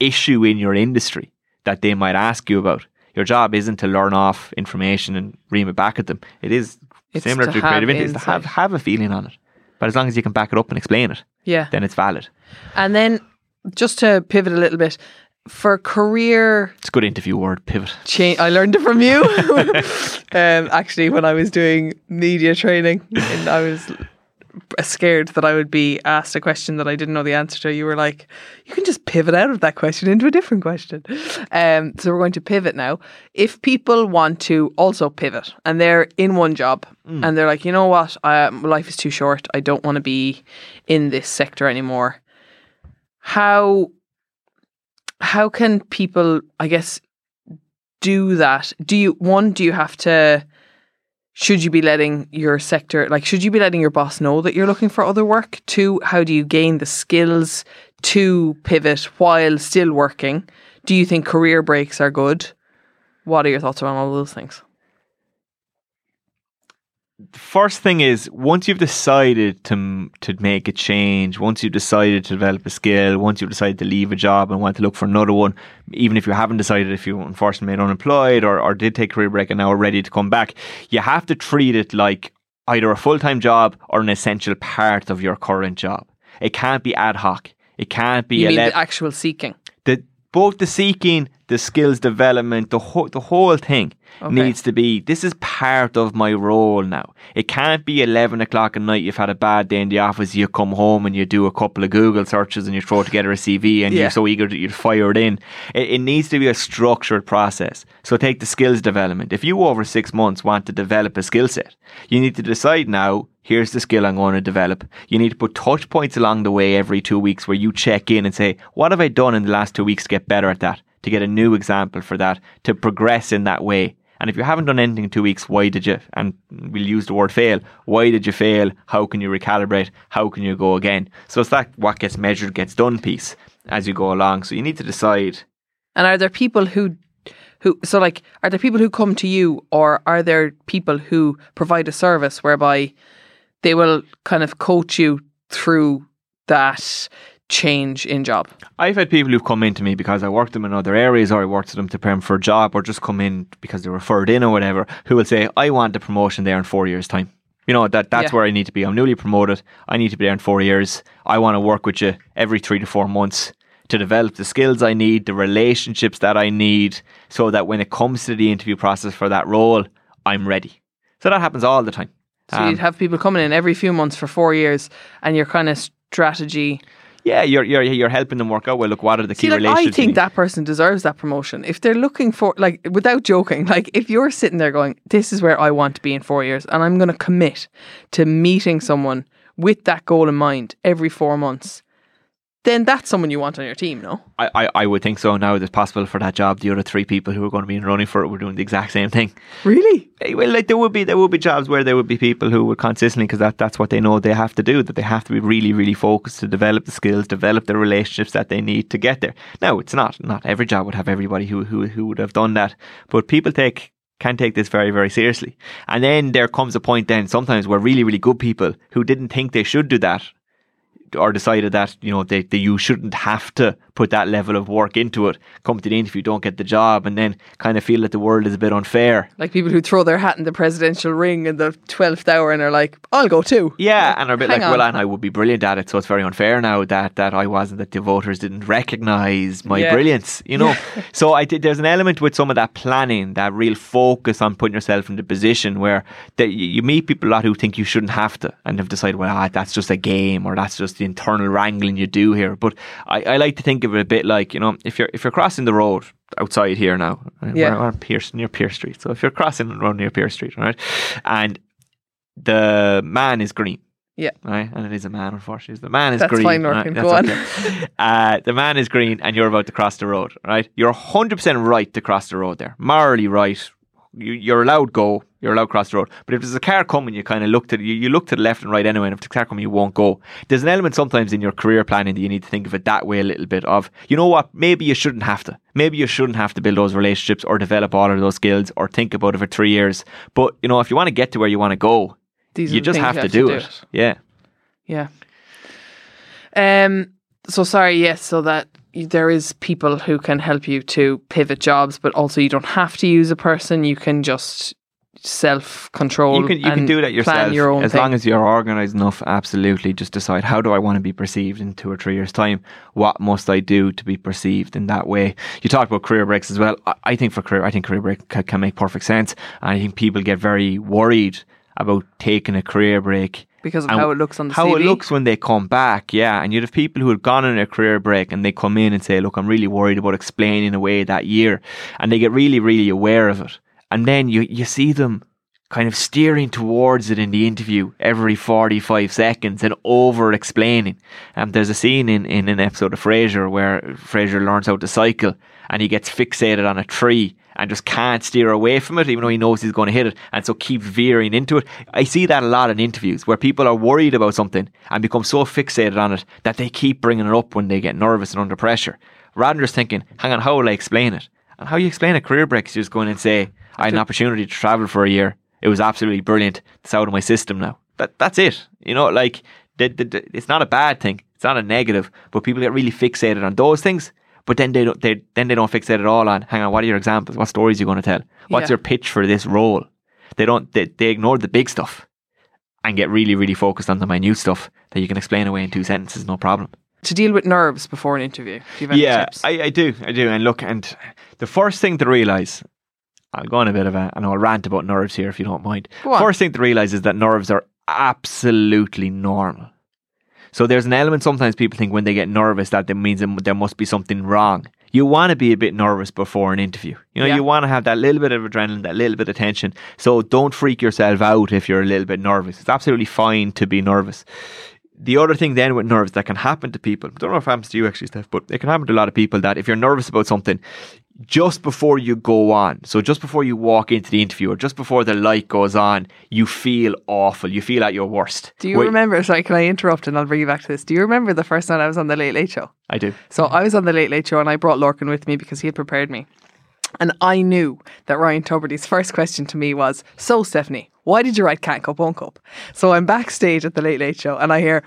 [0.00, 1.32] issue in your industry
[1.64, 5.68] that they might ask you about, your job isn't to learn off information and ream
[5.68, 6.20] it back at them.
[6.42, 6.78] It is
[7.18, 9.32] it's similar to, to creative is to have have a feeling on it.
[9.78, 11.94] But as long as you can back it up and explain it, yeah, then it's
[11.94, 12.28] valid.
[12.74, 13.20] And then
[13.74, 14.98] just to pivot a little bit
[15.46, 17.64] for career, it's a good interview word.
[17.66, 17.94] Pivot.
[18.04, 18.38] Change.
[18.38, 19.22] I learned it from you.
[20.32, 23.90] um, actually, when I was doing media training, and I was
[24.80, 27.72] scared that I would be asked a question that I didn't know the answer to.
[27.72, 28.26] You were like,
[28.66, 31.02] you can just pivot out of that question into a different question.
[31.50, 32.98] Um, so we're going to pivot now.
[33.34, 37.24] If people want to also pivot and they're in one job mm.
[37.24, 39.46] and they're like, you know what, uh, life is too short.
[39.54, 40.42] I don't want to be
[40.86, 42.20] in this sector anymore.
[43.18, 43.90] How
[45.20, 47.00] how can people, I guess,
[48.00, 48.72] do that?
[48.84, 49.52] Do you one?
[49.52, 50.46] Do you have to
[51.40, 54.54] should you be letting your sector like should you be letting your boss know that
[54.54, 55.60] you're looking for other work?
[55.66, 57.64] Two how do you gain the skills
[58.02, 60.48] to pivot while still working?
[60.84, 62.50] Do you think career breaks are good?
[63.22, 64.62] What are your thoughts around all those things
[67.32, 72.34] first thing is once you've decided to to make a change, once you've decided to
[72.34, 75.04] develop a skill, once you've decided to leave a job and want to look for
[75.04, 75.54] another one,
[75.92, 79.14] even if you haven't decided if you unfortunately made unemployed or, or did take a
[79.14, 80.54] career break and now are ready to come back,
[80.90, 82.32] you have to treat it like
[82.68, 86.06] either a full time job or an essential part of your current job.
[86.40, 87.52] It can't be ad hoc.
[87.78, 89.54] It can't be you mean le- the actual seeking.
[90.38, 94.32] Both the seeking, the skills development, the whole the whole thing okay.
[94.32, 95.00] needs to be.
[95.00, 97.06] This is part of my role now.
[97.34, 99.02] It can't be eleven o'clock at night.
[99.02, 100.36] You've had a bad day in the office.
[100.36, 103.32] You come home and you do a couple of Google searches and you throw together
[103.32, 104.02] a CV and yeah.
[104.02, 105.40] you're so eager that you fire it in.
[105.74, 107.84] It, it needs to be a structured process.
[108.04, 109.32] So take the skills development.
[109.32, 111.74] If you over six months want to develop a skill set,
[112.10, 114.84] you need to decide now here's the skill I'm going to develop.
[115.08, 118.10] You need to put touch points along the way every two weeks where you check
[118.10, 120.50] in and say, what have I done in the last two weeks to get better
[120.50, 120.82] at that?
[121.04, 123.96] To get a new example for that, to progress in that way.
[124.20, 125.98] And if you haven't done anything in two weeks, why did you?
[126.12, 127.58] And we'll use the word fail.
[127.86, 128.70] Why did you fail?
[128.84, 129.90] How can you recalibrate?
[130.10, 131.08] How can you go again?
[131.28, 133.34] So it's that what gets measured gets done piece
[133.70, 134.42] as you go along.
[134.42, 135.38] So you need to decide.
[135.96, 136.96] And are there people who
[137.60, 141.38] who so like are there people who come to you or are there people who
[141.54, 142.92] provide a service whereby
[143.62, 146.06] they will kind of coach you through
[146.46, 147.08] that
[147.48, 148.48] change in job.
[148.78, 151.32] I've had people who've come in to me because I worked them in other areas
[151.32, 153.46] or I worked with them to prepare them for a job or just come in
[153.60, 156.58] because they were referred in or whatever, who will say, I want a promotion there
[156.58, 157.32] in four years' time.
[157.66, 158.36] You know, that that's yeah.
[158.36, 158.84] where I need to be.
[158.84, 159.62] I'm newly promoted.
[159.88, 161.02] I need to be there in four years.
[161.26, 163.52] I want to work with you every three to four months
[163.88, 167.90] to develop the skills I need, the relationships that I need, so that when it
[167.90, 169.84] comes to the interview process for that role,
[170.24, 170.80] I'm ready.
[171.22, 172.10] So that happens all the time.
[172.50, 174.90] So um, you'd have people coming in every few months for four years,
[175.22, 176.80] and your kind of strategy.
[177.24, 178.78] Yeah, you're you're you're helping them work out.
[178.78, 179.98] Well, look, what are the key See, like, relationships?
[179.98, 181.64] I think that person deserves that promotion.
[181.64, 185.42] If they're looking for, like, without joking, like, if you're sitting there going, "This is
[185.42, 187.68] where I want to be in four years," and I'm going to commit
[188.12, 189.26] to meeting someone
[189.56, 191.82] with that goal in mind every four months,
[192.68, 194.20] then that's someone you want on your team, no?
[194.38, 196.60] I, I, I would think so now that it's possible for that job.
[196.60, 198.62] The other three people who are going to be running for it were doing the
[198.62, 199.32] exact same thing.
[199.64, 200.10] Really?
[200.20, 202.50] Eh, Well, like there would be there would be jobs where there would be people
[202.50, 204.82] who would consistently because that, that's what they know they have to do.
[204.82, 208.32] That they have to be really really focused to develop the skills, develop the relationships
[208.32, 209.34] that they need to get there.
[209.62, 210.22] No, it's not.
[210.22, 212.74] Not every job would have everybody who who who would have done that,
[213.08, 215.56] but people take can take this very very seriously.
[215.86, 219.28] And then there comes a point then sometimes where really really good people who didn't
[219.28, 220.22] think they should do that
[221.16, 224.68] or decided that you know they, they you shouldn't have to put that level of
[224.68, 227.82] work into it come to the interview don't get the job and then kind of
[227.82, 230.44] feel that the world is a bit unfair Like people who throw their hat in
[230.44, 233.74] the presidential ring in the 12th hour and are like, I'll go too.
[233.78, 234.88] yeah and are a bit like well on.
[234.90, 237.46] and I would be brilliant at it so it's very unfair now that that I
[237.46, 239.92] wasn't that the voters didn't recognise my Yeah.
[239.92, 240.74] brilliance you know
[241.12, 244.54] so I did there's an element with some of that planning that real focus on
[244.56, 246.04] putting yourself in the position where
[246.36, 248.88] that you you meet people a lot who think you shouldn't have to and have
[248.88, 252.32] decided well ah, that's just a game or that's just the internal wrangling you do
[252.34, 252.74] here but
[253.06, 255.24] I, I like to think of it a bit like you know if you're if
[255.24, 256.04] you're crossing the road
[256.38, 257.70] outside here now uh, Yeah.
[257.70, 260.34] we're, we're on Pearse near Pearse Street so if you're crossing the road near Pearse
[260.34, 260.78] Street right
[261.24, 261.58] and
[262.36, 263.78] the man is green
[264.16, 264.30] Yeah.
[264.44, 264.68] right?
[264.72, 265.80] And it is a man, unfortunately.
[265.80, 266.44] The man is That's green.
[266.44, 266.92] fine, right?
[266.94, 267.30] That's Go on.
[267.30, 267.86] okay.
[267.98, 270.68] uh, the man is green, and you're about to cross the road, right?
[270.76, 272.74] You're 100% right to cross the road there.
[272.78, 273.70] Morally right.
[274.18, 275.22] You, you're allowed go.
[275.40, 276.10] You're allowed cross the road.
[276.26, 278.36] But if there's a car coming, you kind of look to you, you look to
[278.36, 279.06] the left and right anyway.
[279.06, 280.20] And if the car coming, you won't go.
[280.48, 282.84] There's an element sometimes in your career planning that you need to think of it
[282.86, 283.64] that way a little bit.
[283.64, 284.52] Of you know what?
[284.52, 285.58] Maybe you shouldn't have to.
[285.74, 288.88] Maybe you shouldn't have to build those relationships or develop all of those skills or
[288.88, 290.04] think about it for three years.
[290.34, 292.16] But you know, if you want to get to where you want to go,
[292.54, 293.80] These you just have, you to, do, it.
[293.92, 294.14] Yeah.
[294.86, 295.08] Yeah.
[296.56, 297.12] Um.
[297.48, 297.96] So sorry.
[297.96, 298.22] Yes.
[298.22, 302.48] So that there is people who can help you to pivot jobs, but also you
[302.48, 303.84] don't have to use a person.
[303.84, 304.74] You can just
[305.20, 306.40] self control.
[306.40, 308.00] You can you can do that yourself Plan your own as thing.
[308.00, 309.22] long as you're organised enough.
[309.26, 312.32] Absolutely, just decide how do I want to be perceived in two or three years'
[312.32, 312.62] time.
[312.94, 315.34] What must I do to be perceived in that way?
[315.62, 316.76] You talked about career breaks as well.
[316.86, 319.34] I, I think for career, I think career break ca- can make perfect sense.
[319.62, 321.38] And I think people get very worried
[321.78, 324.68] about taking a career break because of and how it looks on the screen.
[324.68, 324.80] how CV.
[324.80, 326.42] it looks when they come back, yeah.
[326.42, 328.92] And you'd have people who had gone on a career break and they come in
[328.92, 331.60] and say, Look, I'm really worried about explaining away that year.
[331.98, 333.58] And they get really, really aware of it.
[333.90, 335.22] And then you, you see them
[335.70, 340.98] kind of steering towards it in the interview every 45 seconds and over explaining.
[341.36, 344.88] Um, there's a scene in, in an episode of Frasier where Frasier learns how to
[344.88, 345.34] cycle
[345.68, 349.22] and he gets fixated on a tree and just can't steer away from it, even
[349.22, 351.66] though he knows he's going to hit it, and so keep veering into it.
[351.92, 355.24] I see that a lot in interviews where people are worried about something and become
[355.24, 358.40] so fixated on it that they keep bringing it up when they get nervous and
[358.40, 358.98] under pressure,
[359.34, 361.28] rather than just thinking, hang on, how will I explain it?
[361.58, 363.98] And how you explain a career break is just going and say, I had an
[363.98, 365.34] opportunity to travel for a year.
[365.60, 366.62] It was absolutely brilliant.
[366.84, 367.78] It's out of my system now.
[367.96, 368.64] That that's it.
[368.84, 369.42] You know, like
[369.76, 371.20] the, the, the- it's not a bad thing.
[371.34, 372.10] It's not a negative.
[372.30, 374.12] But people get really fixated on those things.
[374.48, 375.00] But then they don't.
[375.00, 376.42] They then they don't fixate at all on.
[376.42, 377.36] Hang on, what are your examples?
[377.36, 378.22] What stories are you going to tell?
[378.48, 378.74] What's Yeah.
[378.74, 379.84] your pitch for this role?
[380.36, 380.72] They don't.
[380.72, 382.06] They, they ignore the big stuff
[382.82, 385.70] and get really really focused on the minute stuff that you can explain away in
[385.70, 386.68] two sentences, no problem.
[387.04, 388.58] to deal with nerves before an interview.
[388.58, 389.26] Do you have any yeah?
[389.44, 390.28] I, I do, I do.
[390.30, 390.82] And look, and
[391.38, 392.62] the first thing to realize,
[393.34, 395.44] I'll go on a bit of a, and I'll rant about nerves here if you
[395.44, 395.88] don't mind.
[396.02, 399.68] First thing to realize is that nerves are absolutely normal.
[400.52, 403.54] So there's an element sometimes people think when they get nervous that it means there
[403.54, 404.66] must be something wrong.
[404.90, 406.96] You want to be a bit nervous before an interview.
[407.14, 407.36] You know, Yeah.
[407.36, 409.74] you want to have that little bit of adrenaline, that little bit of tension.
[409.98, 412.60] So don't freak yourself out if you're a little bit nervous.
[412.60, 414.24] It's absolutely fine to be nervous.
[415.00, 417.46] The other thing then with nerves that can happen to people, I don't know if
[417.46, 419.40] it happens to you actually, Steph, but it can happen to a lot of people
[419.42, 420.58] that if you're nervous about something,
[421.26, 424.76] just before you go on, so just before you walk into the interview or just
[424.76, 427.50] before the light goes on, you feel awful.
[427.50, 428.52] You feel at your worst.
[428.60, 429.22] Do you Where- remember?
[429.22, 430.84] Sorry, can I interrupt and I'll bring you back to this?
[430.84, 432.70] Do you remember the first night I was on the Late Late Show?
[432.90, 433.12] I do.
[433.30, 435.60] So I was on the Late Late Show and I brought Lorcan with me because
[435.60, 436.26] he had prepared me.
[437.00, 441.36] And I knew that Ryan Tubridy's first question to me was, So, Stefanie, why did
[441.36, 442.38] you write Can't Cope, Won't Cope?
[442.72, 444.82] So I'm backstage at the Late Late Show and I hear,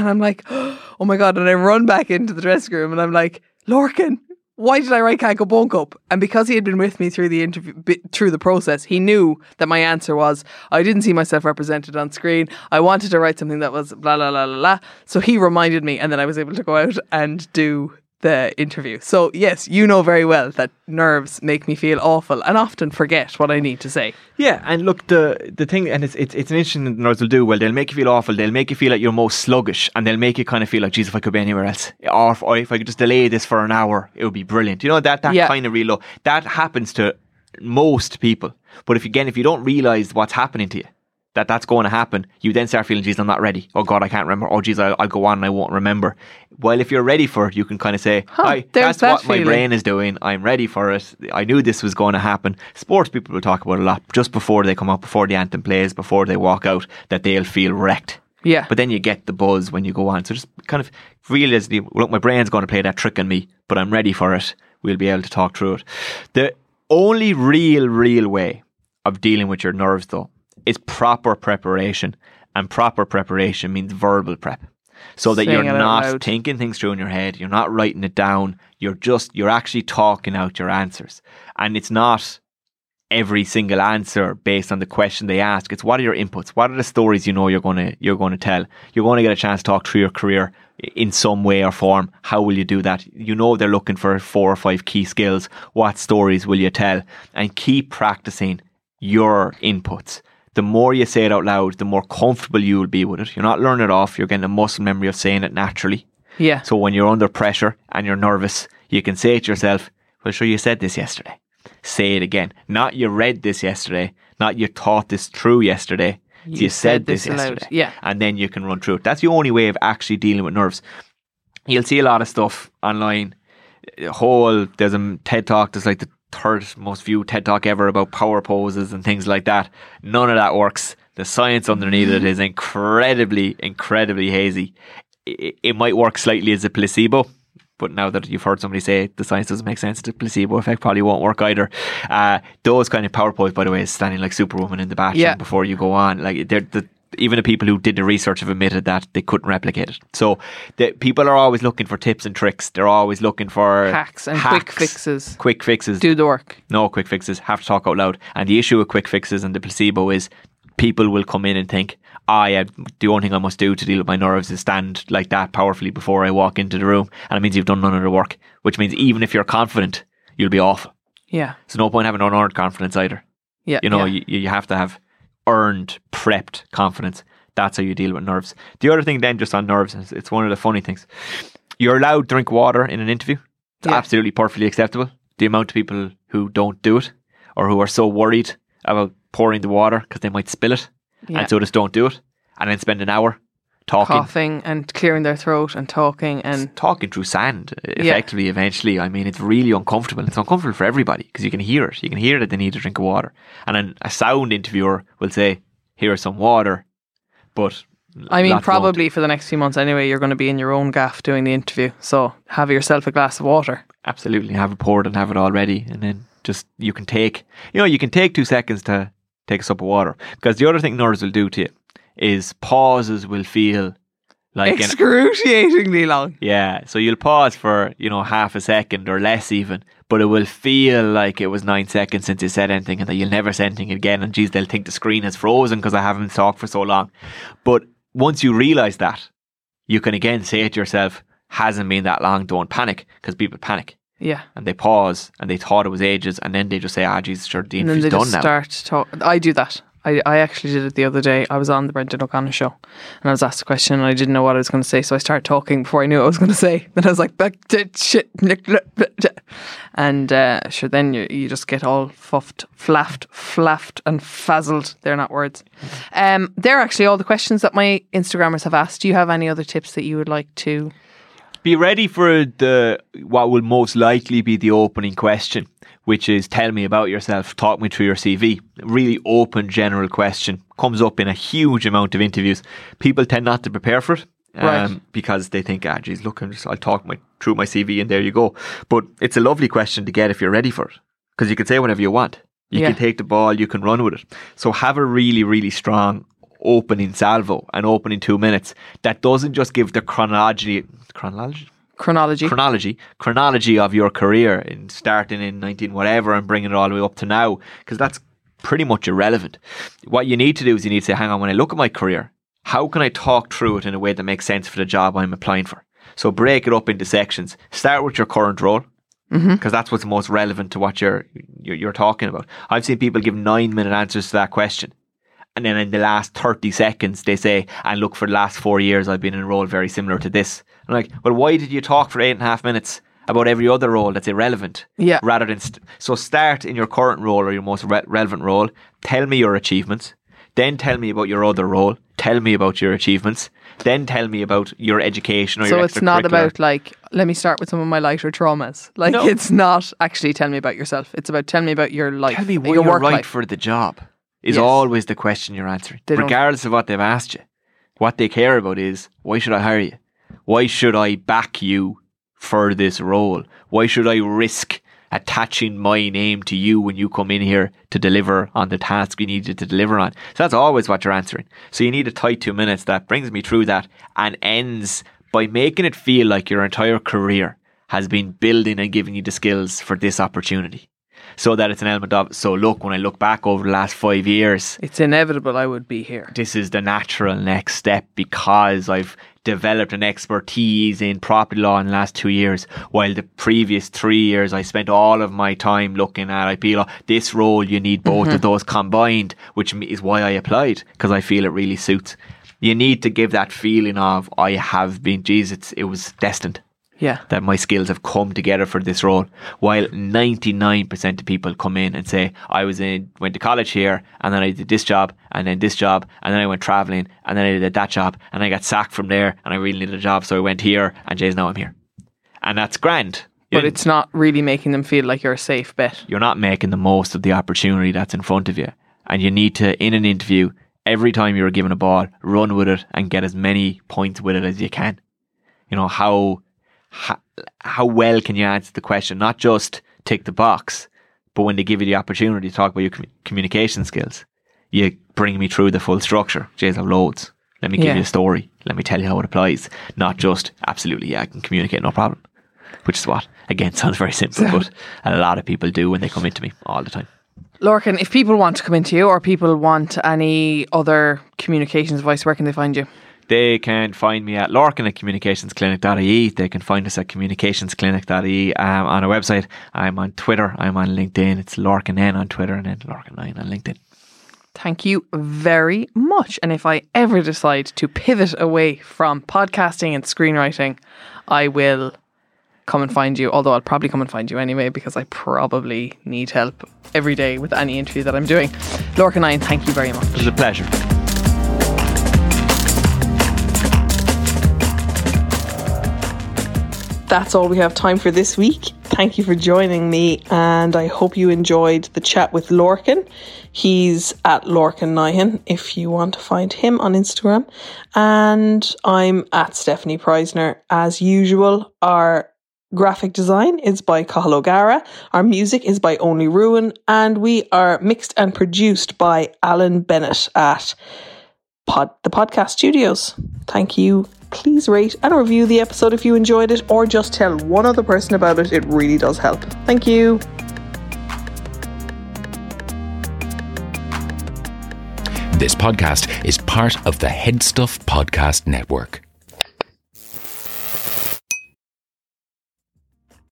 [0.00, 0.44] and I'm like,
[0.98, 1.36] Oh my God.
[1.36, 4.18] And I run back into the dressing room and I'm like, Lorcan,
[4.56, 6.00] why did I write Can't Go Won't Cope?
[6.10, 7.74] And because he had been with me through the interview,
[8.10, 12.10] through the process, he knew that my answer was, I didn't see myself represented on
[12.10, 12.48] screen.
[12.72, 14.78] I wanted to write something that was blah, blah, blah, blah, blah.
[15.04, 18.52] So he reminded me, and then I was able to go out and do the
[18.56, 18.98] interview.
[19.00, 23.38] So, yes, you know very well that nerves make me feel awful and often forget
[23.38, 24.14] what I need to say.
[24.38, 27.28] Yeah, and look, the the thing, and it's it's, it's an interesting thing nerves will
[27.28, 27.44] do.
[27.44, 28.34] Well, they'll make you feel awful.
[28.34, 30.82] They'll make you feel like you're most sluggish, and they'll make you kind of feel
[30.82, 32.98] like, geez, if I could be anywhere else, or if, or if I could just
[32.98, 34.82] delay this for an hour, it would be brilliant.
[34.82, 35.46] You know that that Yeah.
[35.48, 36.00] kind of real low.
[36.24, 37.14] That happens to
[37.60, 38.54] most people.
[38.86, 40.84] But if again, if you don't realize what's happening to you,
[41.36, 43.68] that that's going to happen, you then start feeling, geez, I'm not ready.
[43.74, 44.52] Oh God, I can't remember.
[44.52, 46.16] Oh geez, I'll, I'll go on and I won't remember.
[46.58, 49.12] Well, if you're ready for it, you can kind of say, Hi, there's that's that
[49.12, 50.18] what my brain is doing.
[50.22, 51.14] I'm ready for it.
[51.32, 52.56] I knew this was going to happen.
[52.74, 55.62] Sports people will talk about a lot just before they come out, before the anthem
[55.62, 58.18] plays, before they walk out, that they'll feel wrecked.
[58.42, 58.66] Yeah.
[58.68, 60.24] But then you get the buzz when you go on.
[60.24, 60.90] So just kind of
[61.28, 64.12] realize, the- look, my brain's going to play that trick on me, but I'm ready
[64.12, 64.54] for it.
[64.82, 65.84] We'll be able to talk through it.
[66.32, 66.54] The
[66.88, 68.62] only real, real way
[69.04, 70.30] of dealing with your nerves, though,
[70.66, 72.16] is proper preparation.
[72.54, 74.62] And proper preparation means verbal prep.
[75.14, 76.24] So that Saying you're not loud.
[76.24, 79.82] thinking things through in your head, you're not writing it down, you're just, you're actually
[79.82, 81.20] talking out your answers.
[81.58, 82.40] And it's not
[83.10, 85.72] every single answer based on the question they ask.
[85.72, 86.48] It's what are your inputs?
[86.50, 88.64] What are the stories you know you're going to you're going to tell?
[88.94, 90.52] You're going to get a chance to talk through your career
[90.94, 92.10] in some way or form.
[92.22, 93.06] How will you do that?
[93.14, 95.48] You know they're looking for four or five key skills.
[95.72, 97.02] What stories will you tell?
[97.34, 98.60] And keep practicing
[99.00, 100.20] your inputs.
[100.56, 103.36] The more you say it out loud, the more comfortable you will be with it.
[103.36, 104.16] You're not learning it off.
[104.18, 106.06] You're getting a muscle memory of saying it naturally.
[106.38, 106.62] yeah.
[106.62, 109.90] So when you're under pressure and you're nervous, you can say to yourself,
[110.24, 111.38] Well, sure, you said this yesterday.
[111.82, 112.52] Say it again.
[112.68, 116.20] Not you read this yesterday, not you thought this through yesterday.
[116.46, 117.38] You, said, this, aloud.
[117.38, 117.66] yesterday.
[117.70, 117.92] Yeah.
[118.02, 119.04] And then you can run through it.
[119.04, 120.80] That's the only way of actually dealing with nerves.
[121.66, 123.34] You'll see a lot of stuff online.
[123.98, 127.88] A whole, there's a TED talk, there's like the third most viewed TED talk ever
[127.88, 129.68] about power poses and things like that.
[130.02, 130.96] None of that works.
[131.16, 134.74] The science underneath it is incredibly, incredibly hazy.
[135.24, 137.26] It, it might work slightly as a placebo,
[137.78, 140.80] but now that you've heard somebody say the science doesn't make sense, the placebo effect
[140.80, 141.70] probably won't work either.
[142.08, 144.94] Uh, those kind of power poses, by the way, is standing like Superwoman in the
[144.96, 145.34] bathroom Yeah.
[145.34, 146.18] before you go on.
[146.22, 146.86] Like they're the
[147.18, 149.98] even the people who did the research have admitted that they couldn't replicate it.
[150.12, 150.38] So
[150.76, 152.70] the, people are always looking for tips and tricks.
[152.70, 155.36] They're always looking for Hacks and quick fixes.
[155.38, 156.00] Quick fixes.
[156.00, 156.56] Do the work.
[156.70, 157.38] No quick fixes.
[157.40, 158.18] Have to talk out loud.
[158.34, 160.28] And the issue with quick fixes and the placebo is
[160.76, 161.98] people will come in and think,
[162.28, 162.64] ah, yeah,
[163.00, 165.52] the only thing I must do to deal with my nerves is stand like that
[165.52, 167.08] powerfully before I walk into the room.
[167.30, 170.04] And it means you've done none of the work, which means even if you're confident,
[170.36, 170.86] you'll be off.
[171.28, 171.54] Yeah.
[171.66, 173.24] There's no point having unearned confidence either.
[173.64, 173.80] Yeah.
[173.82, 174.22] You know, yeah.
[174.26, 175.00] you, you have to have
[175.46, 177.24] earned, prepped confidence.
[177.54, 178.54] That's how you deal with nerves.
[178.80, 181.06] The other thing, then, just on nerves, is it's one of the funny things.
[181.78, 183.36] You're allowed to drink water in an interview.
[183.80, 183.94] It's Yeah.
[183.96, 185.10] absolutely perfectly acceptable.
[185.38, 187.12] The amount of people who don't do it
[187.56, 190.88] or who are so worried about pouring the water because they might spill it
[191.28, 191.40] Yeah.
[191.40, 192.20] and so just don't do it
[192.58, 193.38] and then spend an hour
[193.86, 194.16] talking.
[194.16, 198.98] Coughing and clearing their throat and talking and talking through sand effectively eventually.
[198.98, 200.24] I mean it's really uncomfortable.
[200.26, 202.02] It's uncomfortable for everybody because you can hear it.
[202.02, 203.32] You can hear that they need a drink of water.
[203.66, 205.60] And then a sound interviewer will say
[205.94, 206.84] here's some water.
[207.54, 207.84] But
[208.30, 210.72] I mean, probably for the next few months anyway, you're going to be in your
[210.72, 211.90] own gaff doing the interview.
[212.00, 213.84] So have yourself a glass of water.
[214.04, 214.54] absolutely.
[214.54, 217.78] Have it poured and have it all ready and then just you can take you
[217.78, 219.10] know you can take two seconds to
[219.46, 220.16] take a sip of water.
[220.34, 221.68] Because the other thing nerves will do to you
[222.16, 223.94] is pauses will feel
[224.54, 226.38] like an Excruciatingly long.
[226.40, 230.26] Yeah, so you'll pause for, you know, half a second or less even, but it
[230.26, 233.52] will feel like it was nine seconds since you said anything and that you'll never
[233.52, 234.22] say anything again.
[234.22, 237.10] And geez, they'll think the screen has frozen because I haven't talked for so long.
[237.64, 239.28] But once you realize that,
[239.86, 243.58] you can again say it to yourself, hasn't been that long, don't panic, because people
[243.58, 243.98] panic.
[244.18, 244.42] Yeah.
[244.54, 247.20] And they pause and they thought it was ages and then they just say, ah,
[247.20, 248.40] geez, sure, the interview's done just now.
[248.40, 249.08] start talk.
[249.20, 249.82] I do that.
[250.06, 251.46] I, I actually did it the other day.
[251.50, 254.14] I was on the Brendan O'Connor show and I was asked a question and I
[254.14, 255.02] didn't know what I was going to say.
[255.02, 256.86] So I started talking before I knew what I was going to say.
[256.94, 258.30] Then I was like, "Back to shit.
[259.98, 264.94] And uh, sure, then you, you just get all fuffed, flaffed, flaffed, and fazzled.
[265.00, 265.64] They're not words.
[266.12, 269.00] Um, they're actually all the questions that my Instagrammers have asked.
[269.00, 270.92] Do you have any other tips that you would like to?
[271.66, 275.66] Be ready for the what will most likely be the opening question,
[276.04, 278.60] which is tell me about yourself, talk me through your CV.
[278.84, 282.62] Really open general question comes up in a huge amount of interviews.
[283.00, 284.24] People tend not to prepare for it.
[284.54, 284.84] Right.
[284.84, 288.00] Um, because they think, ah, geez, look, I'm just, I'll talk my through my CV
[288.00, 288.54] and there you go.
[288.88, 290.94] But it's a lovely question to get if you're ready for it,
[291.32, 292.40] because you can say whatever you want.
[292.70, 292.88] You Yeah.
[292.90, 294.24] can take the ball, you can run with it.
[294.54, 296.24] So have a really, really strong
[296.60, 300.84] opening salvo and opening two minutes that doesn't just give the chronology,
[301.14, 302.46] chronology, Chronology.
[302.46, 302.98] chronology.
[303.18, 307.00] Chronology of your career in starting in 19 whatever and bringing it all the way
[307.00, 308.20] up to now because that's
[308.62, 309.58] pretty much irrelevant.
[310.06, 311.72] What you need to do is you need to say hang on when i look
[311.72, 312.32] at my career
[312.64, 315.16] how can i talk through it in a way that makes sense for the job
[315.16, 315.84] i'm applying for?
[316.16, 317.56] So break it up into sections.
[317.70, 318.80] Start with your current role
[319.30, 319.54] mm-hmm.
[319.54, 321.26] because that's what's most relevant to what you're,
[321.62, 322.46] you're you're talking about.
[322.68, 324.92] I've seen people give 9 minute answers to that question
[325.56, 328.78] and then in the last 30 seconds, they say, and look, for the last four
[328.78, 330.62] years, I've been in a role very similar to this.
[330.86, 333.66] I'm like, well, why did you talk for eight and a half minutes about every
[333.66, 334.84] other role that's irrelevant?
[334.98, 335.18] Yeah.
[335.22, 338.68] Rather than, st- so start in your current role or your most re- relevant role.
[339.02, 340.14] Tell me your achievements.
[340.56, 341.96] Then tell me about your other role.
[342.18, 343.50] Tell me about your achievements.
[343.80, 347.60] Then tell me about your education or so it's not about like let me start
[347.60, 348.90] with some of my lighter traumas.
[348.96, 349.26] Like No.
[349.26, 351.14] it's not actually tell me about yourself.
[351.14, 353.26] It's about tell me about your life, Tell me why your you're work right life.
[353.26, 354.00] for the job.
[354.46, 354.62] Is Yes.
[354.62, 357.40] always the question you're answering, They don't- regardless of what they've asked you.
[357.98, 359.96] What they care about is why should I hire you?
[360.44, 361.98] Why should I back you
[362.34, 363.42] for this role?
[363.70, 364.80] Why should I risk
[365.10, 369.20] attaching my name to you when you come in here to deliver on the task
[369.20, 370.12] you needed to deliver on?
[370.34, 371.46] So that's always what you're answering.
[371.72, 375.46] So you need a tight two minutes that brings me through that and ends by
[375.48, 377.56] making it feel like your entire career
[377.88, 380.88] has been building and giving you the skills for this opportunity.
[381.36, 383.94] So that it's an element of, so look, when I look back over the last
[383.94, 386.32] five years, It's inevitable I would be here.
[386.34, 389.16] this is the natural next step because I've
[389.46, 394.24] developed an expertise in property law in the last two years, while the previous three
[394.24, 396.88] years I spent all of my time looking at IP law.
[397.06, 398.42] This role, you need both of mm-hmm.
[398.42, 402.16] those combined, which is why I applied because I feel it really suits.
[402.58, 406.60] You need to give that feeling of I have been, Jesus, it was destined
[406.98, 407.18] Yeah.
[407.28, 409.26] that my skills have come together for this role.
[409.60, 414.02] While 99% of people come in and say, I was in, went to college here,
[414.20, 417.06] and then I did this job, and then this job, and then I went traveling,
[417.24, 419.78] and then I did that job, and I got sacked from there, and I really
[419.80, 421.74] needed a job, so I went here, and Jay's now I'm here.
[422.42, 423.24] And that's grand.
[423.50, 426.02] You But it's not really making them feel like you're a safe bet.
[426.08, 428.72] you're not making the most of the opportunity that's in front of you.
[429.06, 430.50] And you need to, in an interview,
[430.84, 434.36] every time you're given a ball, run with it and get as many points with
[434.36, 435.00] it as you can.
[435.70, 436.42] You know, how,
[436.96, 437.18] how,
[437.60, 439.18] how well can you answer the question?
[439.18, 440.88] Not just tick the box,
[441.34, 444.24] but when they give you the opportunity to talk about your commu- communication skills,
[444.70, 446.48] you bring me through the full structure.
[446.56, 447.32] Jays have loads.
[447.62, 447.94] Let me give Yeah.
[447.96, 448.48] you a story.
[448.64, 449.68] Let me tell you how it applies.
[449.96, 452.22] Not just, absolutely, yeah, I can communicate, no problem.
[452.84, 454.70] Which is what, again, sounds very simple, but
[455.04, 457.08] a lot of people do when they come into me all the time.
[457.60, 462.24] Lorcan, if people want to come into you or people want any other communications advice,
[462.24, 462.86] where can they find you?
[463.28, 466.28] They can find me at Lorcan at communicationsclinic.ie.
[466.30, 469.46] They can find us at communicationsclinic.ie um, on our website.
[469.74, 470.54] I'm on Twitter.
[470.58, 471.38] I'm on LinkedIn.
[471.38, 473.78] It's Lorcan N on Twitter and then Lorcan9 on LinkedIn.
[474.54, 476.38] Thank you very much.
[476.42, 480.78] And if I ever decide to pivot away from podcasting and screenwriting,
[481.28, 481.92] I will
[482.64, 483.30] come and find you.
[483.30, 487.38] Although I'll probably come and find you anyway because I probably need help every day
[487.38, 488.48] with any interview that I'm doing.
[488.96, 490.06] Lorcan Nyhan, thank you very much.
[490.08, 490.66] It was a pleasure.
[497.08, 498.72] That's all we have time for this week.
[498.82, 503.06] Thank you for joining me, and I hope you enjoyed the chat with Lorcan.
[503.52, 507.48] He's at Lorcan Nyhan if you want to find him on Instagram.
[507.94, 510.56] And I'm at Stefanie Preissner.
[510.68, 512.28] As usual, our
[512.74, 514.84] graphic design is by Cathal O'Gara.
[515.12, 520.28] Our music is by Only Ruin, and we are mixed and produced by Alan Bennett
[520.34, 520.74] at
[521.66, 523.14] pod, the podcast studios.
[523.46, 524.08] Thank you.
[524.36, 527.82] Please rate and review the episode if you enjoyed it, or just tell one other
[527.82, 528.52] person about it.
[528.52, 529.42] It really does help.
[529.64, 530.18] Thank you.
[535.38, 539.05] This podcast is part of the Headstuff Podcast Network.